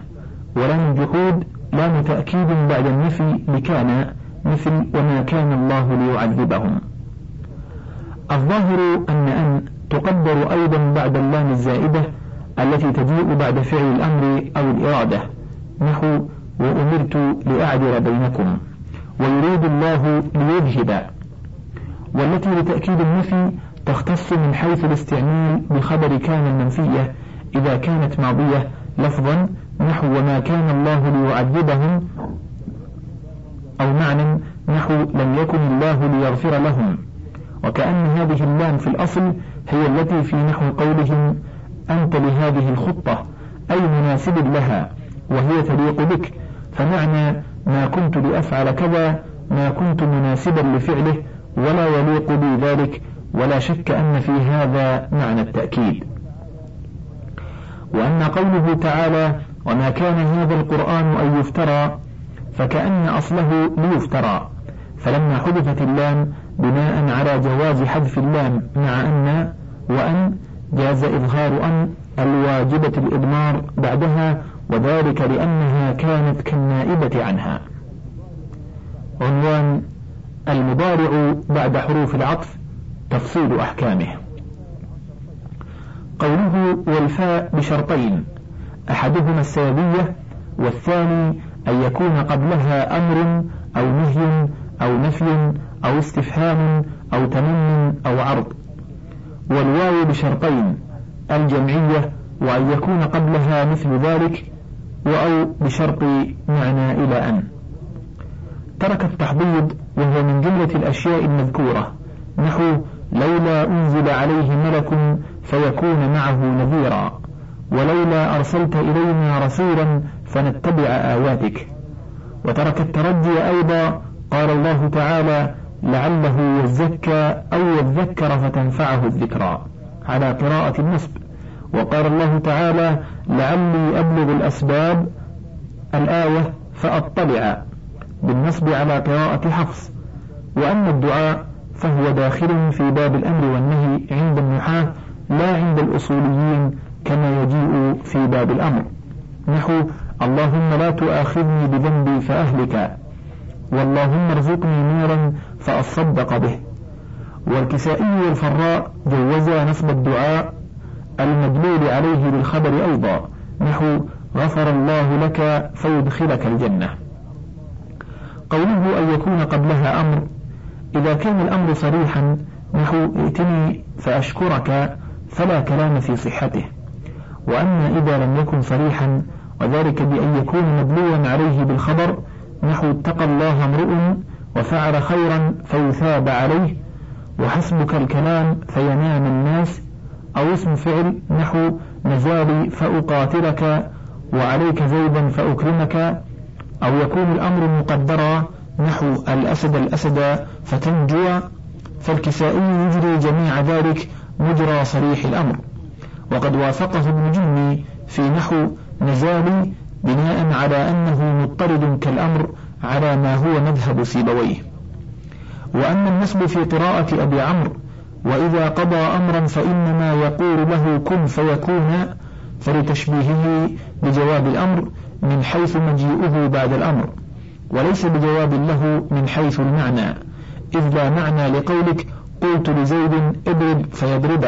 ولام 0.55 0.91
الجحود 0.91 1.43
لام 1.73 2.03
تأكيد 2.03 2.47
بعد 2.69 2.85
النفي 2.85 3.39
لكان 3.47 4.13
مثل 4.45 4.71
وما 4.93 5.21
كان 5.21 5.53
الله 5.53 5.95
ليعذبهم. 5.95 6.90
الظاهر 8.31 9.03
أن 9.09 9.27
أن 9.27 9.65
تقدر 9.89 10.51
أيضا 10.51 10.93
بعد 10.93 11.17
اللام 11.17 11.51
الزائدة 11.51 12.01
التي 12.59 12.91
تجيء 12.91 13.33
بعد 13.33 13.59
فعل 13.59 13.95
الأمر 13.95 14.43
أو 14.57 14.71
الإرادة. 14.71 15.21
نحو 15.81 16.19
وأمرت 16.59 17.15
لأعدل 17.45 18.01
بينكم. 18.01 18.57
ويريد 19.19 19.63
الله 19.63 20.23
ليذهب 20.35 21.09
والتي 22.13 22.49
لتأكيد 22.49 23.01
النفي 23.01 23.51
تختص 23.85 24.33
من 24.33 24.53
حيث 24.53 24.85
الاستعمال 24.85 25.61
بخبر 25.69 26.17
كان 26.17 26.47
المنفية. 26.47 27.13
إذا 27.55 27.77
كانت 27.77 28.19
ماضية 28.19 28.67
لفظا 28.97 29.49
نحو 29.79 30.07
وما 30.07 30.39
كان 30.39 30.69
الله 30.69 31.09
ليعذبهم. 31.09 32.07
أو 33.81 33.93
معنى 33.93 34.39
نحو 34.69 34.93
لم 34.93 35.35
يكن 35.37 35.57
الله 35.57 36.07
ليغفر 36.07 36.57
لهم. 36.57 36.97
وكأن 37.63 38.05
هذه 38.05 38.43
اللام 38.43 38.77
في 38.77 38.87
الأصل 38.87 39.33
هي 39.69 39.85
التي 39.85 40.23
في 40.23 40.35
نحو 40.35 40.71
قولهم 40.71 41.35
أنت 41.89 42.15
لهذه 42.15 42.69
الخطة 42.69 43.25
أي 43.71 43.81
مناسب 43.81 44.53
لها 44.53 44.89
وهي 45.29 45.61
تليق 45.61 46.01
بك. 46.01 46.33
فمعنى 46.73 47.43
ما 47.65 47.87
كنت 47.87 48.17
لأفعل 48.17 48.71
كذا 48.71 49.19
ما 49.51 49.69
كنت 49.69 50.03
مناسبا 50.03 50.61
لفعله 50.77 51.15
ولا 51.57 51.87
يليق 51.87 52.31
بي 52.31 52.55
ذلك 52.65 53.01
ولا 53.33 53.59
شك 53.59 53.91
أن 53.91 54.19
في 54.19 54.31
هذا 54.31 55.07
معنى 55.11 55.41
التأكيد. 55.41 56.03
وأن 57.93 58.23
قوله 58.23 58.73
تعالى 58.73 59.35
وما 59.65 59.89
كان 59.89 60.13
هذا 60.13 60.53
القرآن 60.53 61.05
أن 61.05 61.39
يفترى 61.39 61.99
فكأن 62.53 63.07
أصله 63.07 63.71
ليفترى. 63.77 64.49
فلما 64.97 65.37
حذفت 65.37 65.81
اللام 65.81 66.33
بناء 66.61 67.09
على 67.09 67.39
جواز 67.39 67.83
حذف 67.83 68.17
اللام 68.17 68.61
مع 68.75 69.01
أن 69.01 69.53
وأن 69.89 70.35
جاز 70.73 71.03
إظهار 71.03 71.63
أن 71.65 71.89
الواجبة 72.19 72.93
الإضمار 72.97 73.63
بعدها 73.77 74.41
وذلك 74.69 75.21
لأنها 75.21 75.91
كانت 75.91 76.41
كالنائبة 76.41 77.23
عنها. 77.23 77.61
عنوان 79.21 79.81
المضارع 80.49 81.35
بعد 81.49 81.77
حروف 81.77 82.15
العطف 82.15 82.57
تفصيل 83.09 83.59
أحكامه. 83.59 84.07
قوله 86.19 86.77
والفاء 86.87 87.49
بشرطين 87.53 88.23
أحدهما 88.89 89.41
السببية 89.41 90.15
والثاني 90.57 91.39
أن 91.67 91.81
يكون 91.81 92.17
قبلها 92.17 92.97
أمر 92.97 93.43
أو 93.77 93.85
نهي 93.85 94.47
أو 94.81 94.97
نفي 94.97 95.53
أو 95.85 95.99
استفهام 95.99 96.83
أو 97.13 97.25
تمن 97.25 97.93
أو 98.05 98.19
عرض. 98.19 98.53
والواو 99.49 100.05
بشرطين 100.09 100.77
الجمعية 101.31 102.11
وأن 102.41 102.71
يكون 102.71 103.01
قبلها 103.01 103.65
مثل 103.65 103.89
ذلك 103.99 104.51
أو 105.07 105.45
بشرط 105.61 106.03
معنى 106.49 106.91
إلى 106.91 107.29
أن. 107.29 107.43
ترك 108.79 109.05
التحضيض 109.05 109.73
وهو 109.97 110.23
من 110.23 110.41
جملة 110.41 110.75
الأشياء 110.75 111.25
المذكورة 111.25 111.93
نحو 112.37 112.63
لولا 113.11 113.67
أنزل 113.67 114.09
عليه 114.09 114.55
ملك 114.55 115.17
فيكون 115.43 116.13
معه 116.13 116.45
نذيرا 116.45 117.19
ولولا 117.71 118.35
أرسلت 118.35 118.75
إلينا 118.75 119.45
رسولا 119.45 120.01
فنتبع 120.25 120.83
آياتك 120.83 121.67
وترك 122.45 122.81
الترجي 122.81 123.47
أيضا 123.49 124.01
قال 124.31 124.49
الله 124.49 124.87
تعالى 124.87 125.55
لعله 125.83 126.63
يزكى 126.63 127.35
أو 127.53 127.59
يذكر 127.59 128.29
فتنفعه 128.29 129.05
الذكرى. 129.05 129.61
على 130.09 130.31
قراءة 130.31 130.81
النصب 130.81 131.11
وقال 131.73 132.05
الله 132.05 132.37
تعالى 132.37 132.99
لعلي 133.27 133.99
أبلغ 133.99 134.31
الأسباب 134.31 135.07
الآية 135.95 136.53
فأطلع. 136.73 137.61
بالنصب 138.23 138.69
على 138.69 138.97
قراءة 138.97 139.49
حفص. 139.49 139.91
وأما 140.57 140.89
الدعاء 140.89 141.45
فهو 141.75 142.11
داخل 142.11 142.71
في 142.71 142.91
باب 142.91 143.15
الأمر 143.15 143.45
والنهي 143.45 144.01
عند 144.11 144.37
النحاة 144.37 144.87
لا 145.29 145.55
عند 145.55 145.79
الأصوليين 145.79 146.71
كما 147.05 147.43
يجيء 147.43 148.01
في 148.03 148.27
باب 148.27 148.51
الأمر. 148.51 148.83
نحو 149.47 149.73
اللهم 150.21 150.69
لا 150.79 150.91
تؤاخذني 150.91 151.67
بذنبي 151.67 152.21
فأهلك. 152.21 153.00
واللهم 153.71 154.31
ارزقني 154.31 154.93
نورا 154.93 155.33
فأصدق 155.59 156.37
به. 156.37 156.59
والكسائي 157.47 158.21
والفراء 158.27 158.91
جوزا 159.07 159.65
نصب 159.65 159.89
الدعاء 159.89 160.53
المدلول 161.19 161.87
عليه 161.87 162.29
بالخبر 162.29 162.85
أيضا. 162.85 163.29
نحو 163.61 163.99
غفر 164.37 164.69
الله 164.69 165.17
لك 165.17 165.69
فيدخلك 165.75 166.45
الجنة. 166.45 166.89
قوله 168.49 168.99
أن 168.99 169.09
يكون 169.13 169.39
قبلها 169.39 170.01
أمر 170.01 170.23
إذا 170.95 171.13
كان 171.13 171.41
الأمر 171.41 171.73
صريحا 171.73 172.37
نحو 172.73 172.97
ائتني 173.15 173.83
فأشكرك 173.97 174.97
فلا 175.29 175.59
كلام 175.59 175.99
في 175.99 176.15
صحته. 176.15 176.65
وأما 177.47 177.87
إذا 177.87 178.25
لم 178.25 178.35
يكن 178.37 178.61
صريحا 178.61 179.21
وذلك 179.61 180.01
بأن 180.01 180.35
يكون 180.35 180.63
مدلوا 180.79 181.27
عليه 181.27 181.63
بالخبر 181.63 182.17
نحو 182.63 182.91
اتقى 182.91 183.25
الله 183.25 183.65
امرؤ 183.65 184.15
وفعل 184.55 185.01
خيرا 185.01 185.53
فيثاب 185.65 186.29
عليه 186.29 186.75
وحسبك 187.39 187.95
الكلام 187.95 188.59
فينام 188.67 189.25
الناس 189.25 189.81
أو 190.37 190.53
اسم 190.53 190.75
فعل 190.75 191.19
نحو 191.29 191.71
نزالي 192.05 192.69
فأقاتلك 192.69 193.91
وعليك 194.33 194.83
زيدا 194.83 195.27
فأكرمك 195.29 196.23
أو 196.83 196.97
يكون 196.97 197.31
الأمر 197.31 197.79
مقدرا 197.79 198.43
نحو 198.79 199.05
الأسد 199.27 199.75
الأسد 199.75 200.45
فتنجو 200.65 201.39
فالكسائي 202.01 202.85
يجري 202.85 203.17
جميع 203.17 203.59
ذلك 203.61 204.09
مجرى 204.39 204.85
صريح 204.85 205.25
الأمر. 205.25 205.55
وقد 206.31 206.55
وافقه 206.55 207.09
ابن 207.09 207.31
جني 207.31 207.85
في 208.07 208.29
نحو 208.29 208.67
نزالي 209.01 209.71
بناء 210.03 210.53
على 210.53 210.89
أنه 210.89 211.41
مضطرد 211.41 211.99
كالأمر 211.99 212.49
على 212.83 213.17
ما 213.17 213.35
هو 213.35 213.61
مذهب 213.61 214.03
سيبويه 214.03 214.55
وأما 215.73 216.09
النسب 216.09 216.45
في 216.45 216.59
قراءة 216.59 217.23
أبي 217.23 217.41
عمرو 217.41 217.71
وإذا 218.25 218.69
قضى 218.69 218.95
أمرا 218.95 219.47
فإنما 219.47 220.13
يقول 220.13 220.69
له 220.69 220.97
كن 220.97 221.25
فيكون 221.25 222.05
فلتشبيهه 222.61 223.69
بجواب 224.03 224.47
الأمر 224.47 224.87
من 225.21 225.43
حيث 225.43 225.75
مجيئه 225.75 226.47
بعد 226.47 226.73
الأمر 226.73 227.09
وليس 227.69 228.05
بجواب 228.05 228.53
له 228.53 229.07
من 229.11 229.27
حيث 229.27 229.59
المعنى 229.59 230.15
إذ 230.75 230.95
لا 230.95 231.09
معنى 231.09 231.47
لقولك 231.47 232.07
قلت 232.41 232.69
لزيد 232.69 233.13
اضرب 233.47 233.85
فيضرب 233.93 234.45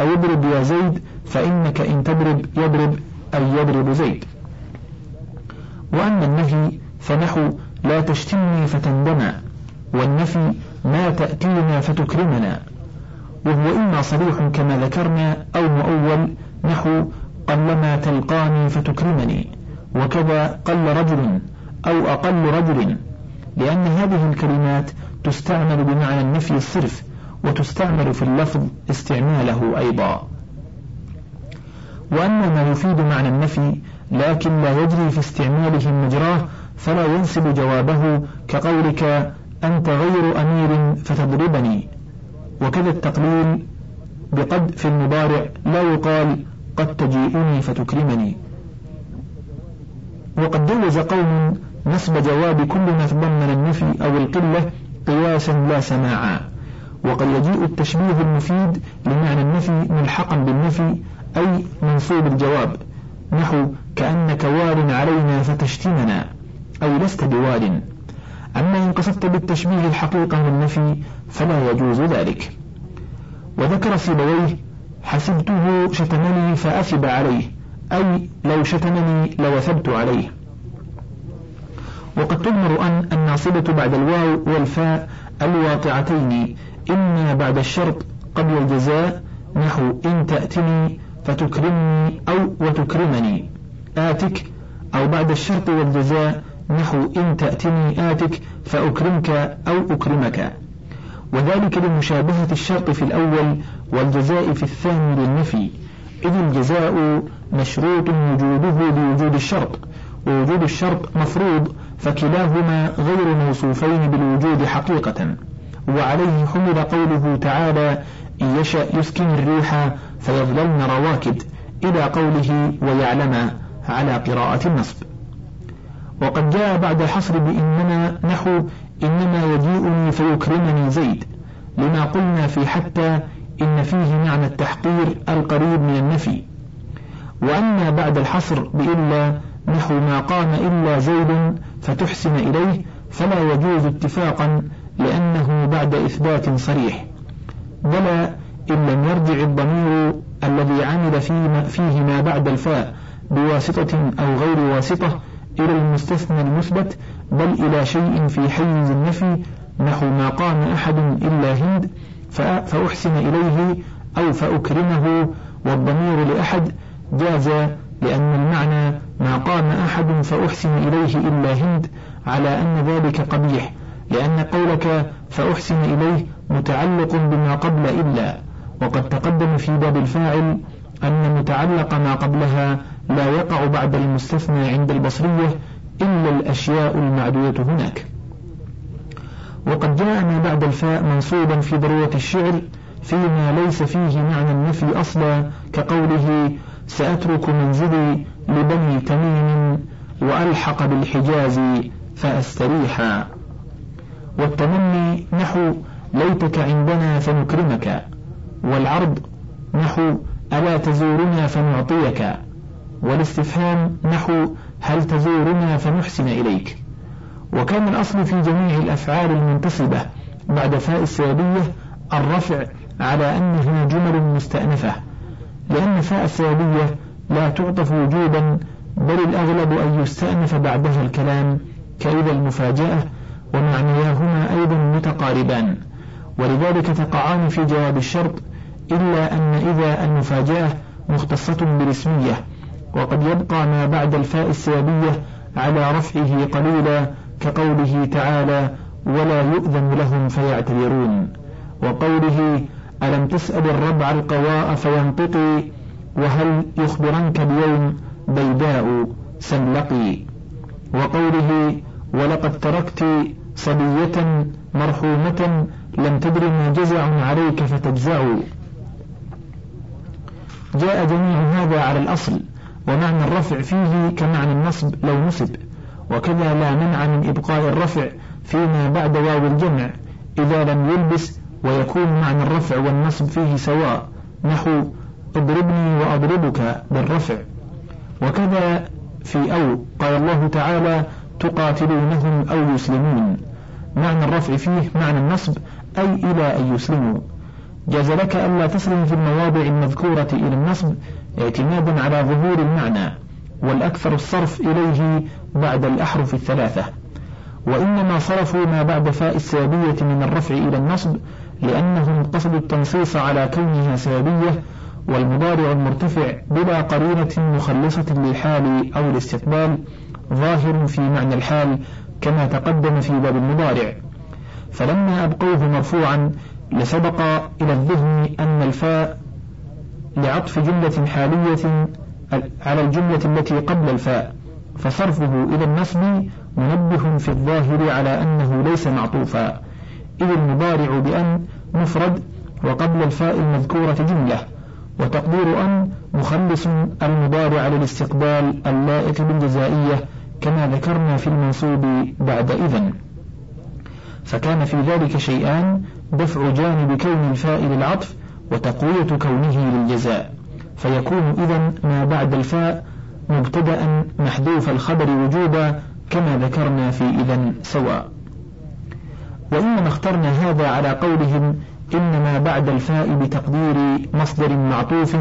أو 0.00 0.12
اضرب 0.12 0.44
يا 0.44 0.62
زيد 0.62 1.02
فإنك 1.26 1.80
إن 1.80 2.04
تضرب 2.04 2.46
يضرب 2.56 2.94
أي 3.34 3.42
يضرب 3.42 3.92
زيد. 3.92 4.24
وأما 5.92 6.24
النهي 6.24 6.72
فنحو 7.00 7.50
لا 7.84 8.00
تشتمني 8.00 8.66
فتندم 8.66 9.32
والنفي 9.94 10.52
ما 10.84 11.10
تأتينا 11.10 11.80
فتكرمنا 11.80 12.60
وهو 13.46 13.76
إما 13.76 14.02
صريح 14.02 14.48
كما 14.52 14.78
ذكرنا 14.78 15.36
أو 15.56 15.68
مؤول 15.68 16.28
نحو 16.64 17.04
قلما 17.46 17.96
تلقاني 17.96 18.68
فتكرمني 18.68 19.46
وكذا 19.94 20.60
قل 20.64 20.96
رجل 20.96 21.40
أو 21.86 22.06
أقل 22.06 22.44
رجل 22.44 22.96
لأن 23.56 23.86
هذه 23.86 24.30
الكلمات 24.30 24.90
تستعمل 25.24 25.84
بمعنى 25.84 26.20
النفي 26.20 26.50
الصرف 26.56 27.02
وتستعمل 27.44 28.14
في 28.14 28.22
اللفظ 28.22 28.66
استعماله 28.90 29.78
أيضا. 29.78 30.26
وأما 32.12 32.48
ما 32.48 32.70
يفيد 32.70 33.00
معنى 33.00 33.28
النفي 33.28 33.74
لكن 34.12 34.62
لا 34.62 34.80
يجري 34.80 35.10
في 35.10 35.18
استعماله 35.18 35.92
مجراه 35.92 36.44
فلا 36.76 37.04
ينسب 37.06 37.54
جوابه 37.54 38.22
كقولك 38.48 39.32
أنت 39.64 39.88
غير 39.88 40.40
أمير 40.40 40.94
فتضربني. 40.94 41.88
وكذا 42.62 42.90
التقليل 42.90 43.66
بقد 44.32 44.70
في 44.70 44.88
المضارع 44.88 45.44
لا 45.66 45.82
يقال 45.82 46.44
قد 46.76 46.96
تجيئني 46.96 47.62
فتكرمني. 47.62 48.36
وقد 50.38 50.66
جوز 50.66 50.98
قوم 50.98 51.56
نصب 51.86 52.22
جواب 52.22 52.66
كل 52.66 52.78
ما 52.78 53.06
تضمن 53.06 53.50
النفي 53.52 54.04
أو 54.04 54.16
القلة 54.16 54.70
قياسا 55.06 55.52
لا 55.52 55.80
سماعا. 55.80 56.40
وقد 57.04 57.26
يجيء 57.28 57.64
التشبيه 57.64 58.20
المفيد 58.20 58.82
لمعنى 59.06 59.42
النفي 59.42 59.86
ملحقا 59.90 60.36
بالنفي 60.36 60.96
أي 61.36 61.64
منصوب 61.82 62.26
الجواب. 62.26 62.76
نحو 63.32 63.66
كأنك 63.96 64.44
وال 64.44 64.90
علينا 64.90 65.42
فتشتمنا 65.42 66.26
أي 66.82 66.98
لست 66.98 67.24
بوال 67.24 67.80
أما 68.56 68.78
إن 68.78 68.92
قصدت 68.92 69.26
بالتشبيه 69.26 69.86
الحقيقة 69.86 70.48
للنفي 70.48 70.96
فلا 71.30 71.70
يجوز 71.70 72.00
ذلك. 72.00 72.52
وذكر 73.58 73.96
سيبويه 73.96 74.56
حسبته 75.02 75.92
شتمني 75.92 76.56
فأثب 76.56 77.04
عليه 77.04 77.50
أي 77.92 78.28
لو 78.44 78.64
شتمني 78.64 79.36
لوثبت 79.38 79.88
عليه. 79.88 80.30
وقد 82.16 82.42
تضمر 82.42 82.86
أن 82.86 83.08
الناصبة 83.12 83.72
بعد 83.72 83.94
الواو 83.94 84.42
والفاء 84.46 85.08
الواقعتين 85.42 86.56
إما 86.90 87.34
بعد 87.34 87.58
الشرط 87.58 88.06
قبل 88.34 88.58
الجزاء 88.58 89.22
نحو 89.56 90.00
إن 90.06 90.26
تأتني 90.26 91.00
فتكرمني 91.24 92.20
أو 92.28 92.54
وتكرمني. 92.60 93.50
آتك 93.98 94.44
أو 94.94 95.08
بعد 95.08 95.30
الشرط 95.30 95.68
والجزاء 95.68 96.42
نحو 96.70 97.12
إن 97.16 97.36
تأتني 97.36 98.10
آتك 98.10 98.40
فأكرمك 98.64 99.30
أو 99.68 99.76
أكرمك. 99.90 100.52
وذلك 101.32 101.78
لمشابهة 101.78 102.48
الشرط 102.52 102.90
في 102.90 103.02
الأول 103.02 103.56
والجزاء 103.92 104.52
في 104.52 104.62
الثاني 104.62 105.16
للنفي. 105.16 105.70
إذ 106.24 106.34
الجزاء 106.34 107.22
مشروط 107.52 108.08
وجوده 108.08 108.90
بوجود 108.90 109.34
الشرط 109.34 109.78
ووجود 110.26 110.62
الشرط 110.62 111.16
مفروض 111.16 111.74
فكلاهما 111.98 112.92
غير 112.98 113.34
موصوفين 113.34 114.10
بالوجود 114.10 114.64
حقيقة. 114.64 115.34
وعليه 115.88 116.46
حمل 116.54 116.82
قوله 116.82 117.36
تعالى 117.36 118.02
إن 118.42 118.56
يشأ 118.56 118.98
يسكن 118.98 119.24
الريح 119.24 119.90
فيظللن 120.20 120.82
رواكد 120.82 121.42
إلى 121.84 122.02
قوله 122.02 122.72
ويعلم 122.82 123.50
على 123.88 124.16
قراءة 124.16 124.68
النصب. 124.68 124.96
وقد 126.22 126.50
جاء 126.50 126.78
بعد 126.78 127.02
الحصر 127.02 127.38
بإنما 127.38 128.18
نحو 128.24 128.62
إنما 129.02 129.44
يجيئني 129.54 130.12
فيكرمني 130.12 130.90
زيد 130.90 131.24
لما 131.78 132.04
قلنا 132.04 132.46
في 132.46 132.66
حتى 132.66 133.20
إن 133.62 133.82
فيه 133.82 134.14
معنى 134.24 134.46
التحقير 134.46 135.18
القريب 135.28 135.80
من 135.80 135.96
النفي. 135.96 136.42
وأما 137.42 137.90
بعد 137.90 138.18
الحصر 138.18 138.68
بإلا 138.68 139.40
نحو 139.68 139.94
ما 139.94 140.20
قام 140.20 140.48
إلا 140.54 140.98
زيد 140.98 141.58
فتحسن 141.82 142.34
إليه 142.34 142.82
فلا 143.10 143.52
يجوز 143.52 143.86
اتفاقا 143.86 144.62
لأنه 144.98 145.66
بعد 145.66 145.94
إثبات 145.94 146.58
صريح. 146.58 147.04
بلى 147.84 148.34
إن 148.70 148.86
لم 148.86 149.04
يرجع 149.04 149.42
الضمير 149.44 150.14
الذي 150.44 150.84
عمل 150.84 151.20
فيه 151.68 152.00
ما 152.00 152.20
بعد 152.20 152.48
الفاء 152.48 152.94
بواسطة 153.30 154.10
أو 154.18 154.34
غير 154.34 154.58
واسطة 154.58 155.20
إلى 155.60 155.72
المستثنى 155.72 156.40
المثبت 156.40 156.98
بل 157.32 157.66
إلى 157.66 157.86
شيء 157.86 158.26
في 158.28 158.48
حيز 158.48 158.90
النفي 158.90 159.36
نحو 159.80 160.06
ما 160.06 160.28
قام 160.28 160.62
أحد 160.62 160.94
إلا 161.22 161.54
هند 161.54 161.90
فأحسن 162.66 163.16
إليه 163.16 163.76
أو 164.18 164.32
فأكرمه 164.32 165.28
والضمير 165.66 166.24
لأحد 166.24 166.72
جاز 167.12 167.48
لأن 168.02 168.34
المعنى 168.34 168.98
ما 169.20 169.36
قام 169.36 169.64
أحد 169.64 170.24
فأحسن 170.24 170.68
إليه 170.68 171.16
إلا 171.16 171.52
هند 171.52 171.86
على 172.26 172.60
أن 172.60 172.84
ذلك 172.86 173.20
قبيح 173.20 173.72
لأن 174.10 174.40
قولك 174.40 175.12
فأحسن 175.30 175.74
إليه 175.84 176.26
متعلق 176.50 177.16
بما 177.16 177.54
قبل 177.54 177.86
إلا 177.86 178.38
وقد 178.82 179.08
تقدم 179.08 179.56
في 179.56 179.78
باب 179.78 179.96
الفاعل 179.96 180.58
أن 181.04 181.38
متعلق 181.38 181.94
ما 181.94 182.14
قبلها 182.14 182.78
لا 183.08 183.30
يقع 183.30 183.66
بعد 183.66 183.94
المستثنى 183.94 184.68
عند 184.68 184.90
البصرية 184.90 185.48
إلا 186.02 186.30
الأشياء 186.30 186.98
المعدودة 186.98 187.62
هناك. 187.62 188.06
وقد 189.66 189.96
جاء 189.96 190.24
ما 190.24 190.38
بعد 190.38 190.64
الفاء 190.64 191.02
منصوبا 191.02 191.60
في 191.60 191.76
ضرورة 191.76 192.10
الشعر 192.14 192.62
فيما 193.02 193.52
ليس 193.64 193.82
فيه 193.82 194.22
معنى 194.22 194.50
النفي 194.50 195.00
أصلا 195.00 195.50
كقوله 195.72 196.52
سأترك 196.86 197.48
منزلي 197.48 198.24
لبني 198.48 199.00
تميم 199.00 199.78
وألحق 200.22 200.86
بالحجاز 200.86 201.60
فأستريحا. 202.16 203.26
والتمني 204.38 205.26
نحو 205.32 205.74
ليتك 206.14 206.58
عندنا 206.58 207.18
فنكرمك 207.18 208.04
والعرض 208.64 209.18
نحو 209.74 210.18
ألا 210.52 210.76
تزورنا 210.76 211.46
فنعطيك 211.46 212.26
والاستفهام 213.02 213.96
نحو 214.04 214.46
هل 214.80 215.04
تزورنا 215.04 215.76
فنحسن 215.76 216.28
إليك. 216.28 216.76
وكان 217.52 217.88
الأصل 217.88 218.24
في 218.24 218.40
جميع 218.40 218.78
الأفعال 218.78 219.30
المنتصبة 219.30 220.00
بعد 220.48 220.74
فاء 220.74 221.02
السببية 221.02 221.62
الرفع 222.12 222.64
على 223.00 223.36
أنها 223.36 223.84
جمل 223.84 224.22
مستأنفة 224.22 224.92
لأن 225.70 226.00
فاء 226.00 226.24
السببية 226.24 226.94
لا 227.30 227.48
تعطف 227.48 227.92
وجوبا 227.92 228.58
بل 228.96 229.24
الأغلب 229.28 229.72
أن 229.72 230.00
يستأنف 230.00 230.54
بعدها 230.54 231.02
الكلام 231.02 231.58
كإذا 232.00 232.30
المفاجأة 232.30 232.98
ومعنياهما 233.54 234.50
أيضا 234.60 234.74
متقاربان. 234.74 235.76
ولذلك 236.38 236.86
تقعان 236.86 237.48
في 237.48 237.64
جواب 237.64 237.96
الشرط 237.96 238.42
إلا 238.92 239.34
أن 239.34 239.54
إذا 239.54 240.04
المفاجأة 240.04 240.68
مختصة 241.08 241.78
بالاسمية 241.78 242.44
وقد 242.94 243.22
يبقى 243.22 243.66
ما 243.66 243.86
بعد 243.86 244.14
الفاء 244.14 244.50
السببية 244.50 245.22
على 245.56 245.90
رفعه 245.90 246.44
قليلا 246.44 247.10
كقوله 247.40 248.04
تعالى 248.12 248.70
ولا 249.06 249.42
يؤذن 249.42 249.94
لهم 249.98 250.28
فيعتذرون 250.28 251.32
وقوله 251.82 252.60
ألم 253.02 253.28
تسأل 253.28 253.70
الربع 253.70 254.10
القواء 254.10 254.74
فينطقي؟ 254.74 255.62
وهل 256.16 256.64
يخبرنك 256.78 257.40
اليوم 257.40 257.96
بيداء 258.28 259.06
سلقي؟ 259.40 260.18
وقوله 260.94 261.76
ولقد 262.14 262.58
تركت 262.58 263.04
صبية 263.56 264.46
مرحومة 264.74 265.66
لم 265.98 266.18
تدر 266.18 266.48
ما 266.48 266.72
جزع 266.72 267.24
عليك 267.24 267.64
فتجزع. 267.64 268.24
جاء 270.74 271.04
جميع 271.04 271.40
هذا 271.40 271.80
على 271.80 271.98
الأصل 271.98 272.40
ومعنى 272.88 273.24
الرفع 273.24 273.60
فيه 273.60 274.08
كمعنى 274.16 274.52
النصب 274.52 274.94
لو 275.04 275.26
نصب 275.26 275.48
وكذا 276.10 276.54
لا 276.54 276.74
منع 276.74 277.06
من 277.06 277.28
إبقاء 277.28 277.68
الرفع 277.68 278.08
فيما 278.44 278.88
بعد 278.88 279.16
واو 279.16 279.46
الجمع 279.46 279.90
إذا 280.38 280.64
لم 280.64 280.90
يلبس 280.90 281.38
ويكون 281.64 282.20
معنى 282.20 282.42
الرفع 282.42 282.78
والنصب 282.78 283.26
فيه 283.26 283.56
سواء. 283.56 284.08
نحو 284.44 284.84
اضربني 285.36 285.98
وأضربك 286.00 286.82
بالرفع. 286.90 287.34
وكذا 288.22 288.84
في 289.24 289.54
أو 289.54 289.78
قال 290.00 290.16
الله 290.16 290.46
تعالى 290.46 291.04
تقاتلونهم 291.40 292.48
أو 292.50 292.74
يسلمون. 292.74 293.36
معنى 293.96 294.24
الرفع 294.24 294.56
فيه 294.56 294.90
معنى 294.94 295.18
النصب 295.18 295.56
أي 295.98 296.14
إلى 296.14 296.58
أن 296.58 296.74
يسلموا. 296.74 297.20
جاز 297.88 298.10
لك 298.10 298.36
ألا 298.36 298.66
تسلم 298.66 299.04
في 299.04 299.14
المواضع 299.14 299.60
المذكورة 299.60 300.28
إلى 300.32 300.54
النصب 300.54 300.94
اعتمادا 301.38 302.00
على 302.02 302.22
ظهور 302.22 302.58
المعنى 302.58 303.12
والأكثر 303.62 304.14
الصرف 304.14 304.60
إليه 304.60 305.22
بعد 305.54 305.84
الأحرف 305.84 306.34
الثلاثة. 306.34 306.84
وإنما 307.66 308.18
صرفوا 308.18 308.66
ما 308.66 308.82
بعد 308.82 309.10
فاء 309.10 309.36
السببية 309.36 310.04
من 310.04 310.22
الرفع 310.22 310.54
إلى 310.54 310.76
النصب 310.76 311.16
لأنهم 311.62 312.22
قصدوا 312.22 312.58
التنصيص 312.58 313.16
على 313.16 313.50
كونها 313.54 313.96
سببية 313.96 314.62
والمضارع 315.08 315.72
المرتفع 315.72 316.32
بلا 316.50 316.80
قرينة 316.80 317.28
مخلصة 317.38 318.14
للحال 318.16 318.94
أو 318.96 319.10
الاستقبال 319.10 319.78
ظاهر 320.34 320.86
في 320.86 321.00
معنى 321.00 321.34
الحال 321.34 321.78
كما 322.20 322.46
تقدم 322.46 323.00
في 323.00 323.12
باب 323.12 323.36
المضارع. 323.36 323.92
فلما 324.72 325.24
أبقوه 325.24 325.68
مرفوعا 325.68 326.32
لسبق 326.72 327.20
إلى 327.62 327.72
الذهن 327.72 328.28
أن 328.40 328.62
الفاء 328.62 329.18
لعطف 330.16 330.58
جملة 330.58 331.06
حالية 331.06 331.88
على 332.66 332.80
الجملة 332.80 333.20
التي 333.24 333.58
قبل 333.58 333.88
الفاء 333.88 334.34
فصرفه 334.78 335.44
إلى 335.44 335.64
النصب 335.64 336.00
منبه 336.56 337.18
في 337.18 337.28
الظاهر 337.28 337.90
على 337.90 338.22
أنه 338.22 338.62
ليس 338.62 338.86
معطوفا. 338.86 339.60
إذ 340.20 340.30
المضارع 340.30 340.98
بأن 340.98 341.44
مفرد 341.74 342.22
وقبل 342.64 343.02
الفاء 343.02 343.38
المذكورة 343.38 343.92
جملة 343.92 344.38
وتقدير 345.00 345.64
أن 345.64 345.90
مخلص 346.14 346.66
المضارع 347.02 347.68
للاستقبال 347.68 348.66
اللائق 348.66 349.22
بالجزائية 349.22 350.04
كما 350.40 350.66
ذكرنا 350.66 351.16
في 351.16 351.26
المنصوب 351.26 351.86
بعد 352.20 352.50
إذن. 352.50 352.92
فكان 354.24 354.64
في 354.64 354.80
ذلك 354.80 355.16
شيئان 355.16 355.82
دفع 356.12 356.50
جانب 356.50 357.02
كون 357.02 357.30
الفاء 357.30 357.60
للعطف 357.60 358.14
وتقوية 358.52 359.18
كونه 359.18 359.70
للجزاء. 359.70 360.34
فيكون 360.76 361.34
إذا 361.38 361.72
ما 361.84 362.04
بعد 362.04 362.34
الفاء 362.34 362.84
مبتدأ 363.28 364.04
محذوف 364.18 364.68
الخبر 364.68 365.10
وجوبا 365.10 365.80
كما 366.10 366.38
ذكرنا 366.38 366.90
في 366.90 367.04
إذا 367.04 367.52
سواء. 367.62 368.08
وإنما 369.52 369.88
اخترنا 369.88 370.30
هذا 370.30 370.68
على 370.68 370.88
قولهم 370.88 371.56
إنما 371.94 372.38
بعد 372.38 372.68
الفاء 372.68 373.14
بتقدير 373.14 373.76
مصدر 374.14 374.56
معطوف 374.56 375.16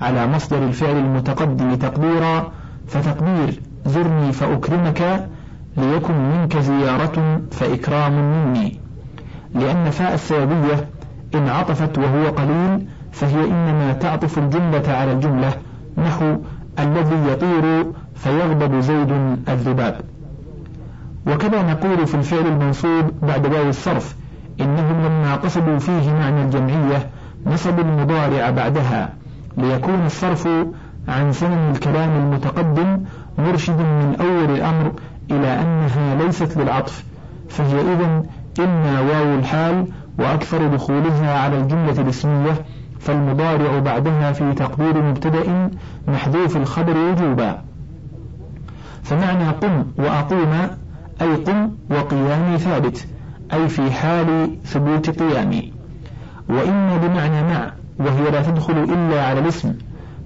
على 0.00 0.26
مصدر 0.26 0.58
الفعل 0.64 0.96
المتقدم 0.96 1.74
تقديرا 1.74 2.52
فتقدير 2.88 3.60
زرني 3.86 4.32
فأكرمك 4.32 5.28
ليكن 5.76 6.14
منك 6.14 6.56
زيارة 6.56 7.40
فإكرام 7.50 8.12
مني. 8.12 8.80
لأن 9.54 9.90
فاء 9.90 10.14
السببية 10.14 10.88
إن 11.34 11.48
عطفت 11.48 11.98
وهو 11.98 12.26
قليل 12.26 12.86
فهي 13.12 13.44
إنما 13.44 13.92
تعطف 13.92 14.38
الجملة 14.38 14.82
على 14.88 15.12
الجملة 15.12 15.52
نحو 15.98 16.36
الذي 16.78 17.32
يطير 17.32 17.86
فيغضب 18.14 18.80
زيد 18.80 19.10
الذباب. 19.48 20.00
وكذا 21.26 21.62
نقول 21.62 22.06
في 22.06 22.14
الفعل 22.14 22.46
المنصوب 22.46 23.10
بعد 23.22 23.46
واو 23.46 23.68
الصرف 23.68 24.16
إنهم 24.60 25.06
لما 25.06 25.34
قصدوا 25.36 25.78
فيه 25.78 26.12
معنى 26.12 26.42
الجمعية 26.42 27.06
نصبوا 27.46 27.84
المضارع 27.84 28.50
بعدها 28.50 29.12
ليكون 29.56 30.06
الصرف 30.06 30.48
عن 31.08 31.32
سنن 31.32 31.70
الكلام 31.74 32.10
المتقدم 32.10 33.02
مرشد 33.38 33.80
من 33.80 34.16
أول 34.20 34.56
الأمر 34.56 34.92
إلى 35.30 35.60
أنها 35.60 36.14
ليست 36.14 36.56
للعطف 36.56 37.04
فهي 37.48 37.80
إذن 37.80 38.22
إما 38.60 39.00
واو 39.00 39.34
الحال 39.34 39.86
وأكثر 40.18 40.66
دخولها 40.66 41.38
على 41.38 41.58
الجملة 41.58 42.00
الاسمية 42.00 42.52
فالمضارع 43.00 43.78
بعدها 43.78 44.32
في 44.32 44.52
تقدير 44.52 45.02
مبتدأ 45.02 45.70
محذوف 46.08 46.56
الخبر 46.56 46.96
وجوبا. 46.96 47.62
فمعنى 49.02 49.48
قم 49.50 49.84
وأقوم 49.98 50.52
أي 51.22 51.34
قم 51.34 51.70
وقيامي 51.90 52.58
ثابت 52.58 53.06
أي 53.52 53.68
في 53.68 53.90
حال 53.90 54.56
ثبوت 54.64 55.10
قيامي. 55.22 55.72
وإن 56.48 56.98
بمعنى 57.02 57.42
مع 57.42 57.72
وهي 57.98 58.30
لا 58.30 58.42
تدخل 58.42 58.72
إلا 58.72 59.24
على 59.24 59.40
الاسم 59.40 59.74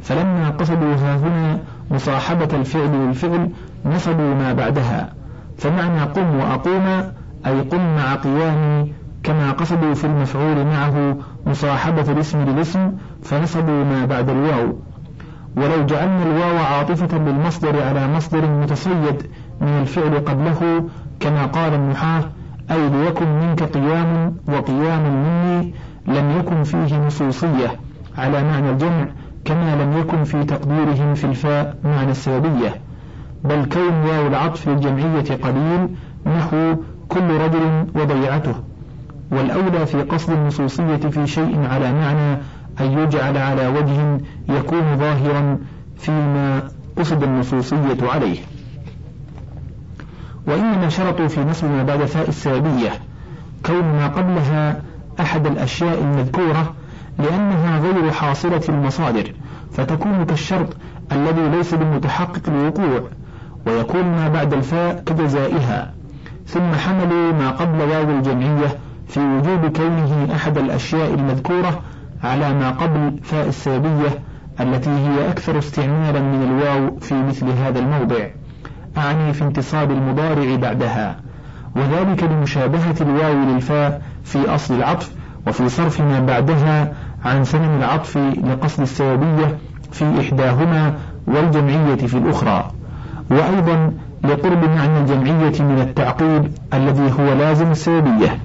فلما 0.03 0.51
قصدوا 0.51 0.95
هنا 0.95 1.59
مصاحبة 1.91 2.49
الفعل 2.53 3.07
للفعل 3.07 3.51
نصبوا 3.85 4.35
ما 4.35 4.53
بعدها. 4.53 5.13
فمعنى 5.59 6.01
قم 6.01 6.37
وأقوم 6.37 7.13
أي 7.47 7.61
قم 7.61 7.95
مع 7.97 8.15
قيامي 8.15 8.93
كما 9.23 9.51
قصدوا 9.51 9.95
في 9.95 10.05
المفعول 10.05 10.65
معه 10.65 11.17
مصاحبة 11.47 12.13
الاسم 12.13 12.45
للاسم 12.45 12.93
فنصبوا 13.23 13.85
ما 13.85 14.05
بعد 14.05 14.31
الواو. 14.31 14.77
ولو 15.57 15.87
جعلنا 15.87 16.23
الواو 16.23 16.59
عاطفة 16.59 17.19
للمصدر 17.19 17.83
على 17.83 18.09
مصدر 18.09 18.51
متصيد 18.51 19.27
من 19.61 19.69
الفعل 19.69 20.19
قبله 20.19 20.85
كما 21.21 21.47
قال 21.47 21.75
النحاة 21.75 22.23
أي 22.71 22.89
ليكن 22.89 23.27
منك 23.27 23.63
قيام 23.63 24.37
وقيام 24.49 25.03
مني 25.03 25.75
لم 26.07 26.39
يكن 26.39 26.63
فيه 26.63 27.07
نصوصية 27.07 27.81
على 28.19 28.43
معنى 28.43 28.71
الجمع 28.71 29.07
كما 29.45 29.83
لم 29.83 29.99
يكن 29.99 30.25
في 30.25 30.45
تقديرهم 30.45 31.15
في 31.15 31.25
الفاء 31.25 31.77
معنى 31.85 32.11
السببية. 32.11 32.75
بل 33.45 33.65
كون 33.65 33.93
واو 33.93 34.27
العطف 34.27 34.69
للجمعية 34.69 35.37
قليل 35.43 35.89
نحو 36.27 36.75
كل 37.09 37.31
رجل 37.31 37.87
وضيعته 37.95 38.55
والأولى 39.31 39.87
في 39.87 40.03
قصد 40.03 40.31
النصوصية 40.33 40.97
في 40.97 41.27
شيء 41.27 41.67
على 41.67 41.93
معنى 41.93 42.39
أن 42.81 42.99
يجعل 42.99 43.37
على 43.39 43.67
وجه 43.69 44.21
يكون 44.49 44.97
ظاهرا 44.97 45.59
فيما 45.97 46.63
قصد 46.99 47.23
النصوصية 47.23 48.11
عليه. 48.13 48.39
وإنما 50.47 50.89
شرطوا 50.89 51.29
في 51.29 51.45
نصب 51.45 51.69
ما 51.69 51.83
بعد 51.83 52.05
فاء 52.05 52.29
السببية 52.29 52.91
كون 53.67 53.83
ما 53.83 54.07
قبلها 54.07 54.83
أحد 55.21 55.47
الأشياء 55.47 56.03
المذكورة 56.03 56.75
لأنها 57.19 57.79
غير 57.81 58.11
حاصلة 58.11 58.63
المصادر 58.69 59.33
فتكون 59.73 60.25
كالشرط 60.25 60.77
الذي 61.13 61.49
ليس 61.49 61.75
بالمتحقق 61.75 62.43
الوقوع. 62.49 63.03
ويكون 63.67 64.05
ما 64.05 64.29
بعد 64.29 64.53
الفاء 64.53 65.03
كجزائها. 65.07 65.93
ثم 66.47 66.73
حملوا 66.75 67.33
ما 67.33 67.51
قبل 67.51 67.81
واو 67.81 68.11
الجمعية 68.11 68.79
في 69.09 69.21
وجوب 69.21 69.77
كونه 69.77 70.29
أحد 70.35 70.59
الأشياء 70.59 71.15
المذكورة 71.15 71.81
على 72.25 72.55
ما 72.55 72.71
قبل 72.71 73.19
فاء 73.23 73.49
السببية 73.49 74.19
التي 74.61 74.91
هي 74.91 75.31
أكثر 75.31 75.59
استعمالا 75.59 76.21
من 76.21 76.43
الواو 76.43 76.99
في 77.01 77.15
مثل 77.15 77.47
هذا 77.49 77.79
الموضع. 77.79 78.27
أعني 78.99 79.33
في 79.33 79.45
انتصاب 79.45 79.91
المضارع 79.91 80.57
بعدها. 80.57 81.17
وذلك 81.77 82.23
لمشابهة 82.23 82.95
الواو 83.01 83.35
للفاء 83.35 84.03
في 84.25 84.55
أصل 84.55 84.75
العطف 84.75 85.11
وفي 85.47 85.69
صرف 85.69 86.01
ما 86.01 86.21
بعدها 86.21 86.93
عن 87.25 87.45
سنن 87.45 87.79
العطف 87.79 88.17
لقصد 88.45 88.81
السببية 88.81 89.59
في 89.93 90.21
إحداهما 90.21 90.95
والجمعية 91.27 91.95
في 92.07 92.19
الأخرى. 92.19 92.71
وأيضا 93.31 93.93
لقرب 94.25 94.65
معنى 94.65 95.01
الجمعية 95.01 95.63
من 95.63 95.81
التعقيب 95.81 96.51
الذي 96.75 97.13
هو 97.13 97.33
لازم 97.33 97.71
السببية. 97.71 98.39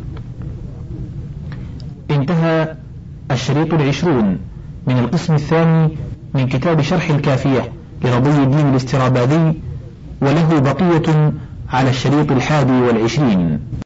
انتهى 2.12 2.76
الشريط 3.32 3.74
العشرون 3.74 4.38
من 4.88 4.98
القسم 5.00 5.36
الثاني 5.36 5.98
من 6.34 6.48
كتاب 6.48 6.82
شرح 6.82 7.10
الكافية 7.10 7.72
لرضي 8.04 8.44
الدين 8.44 8.70
الاسترابادي 8.70 9.54
وله 10.22 10.60
بقية 10.60 11.34
على 11.74 11.89
الشريط 11.89 12.32
الحادي 12.32 12.82
والعشرين. 12.82 13.60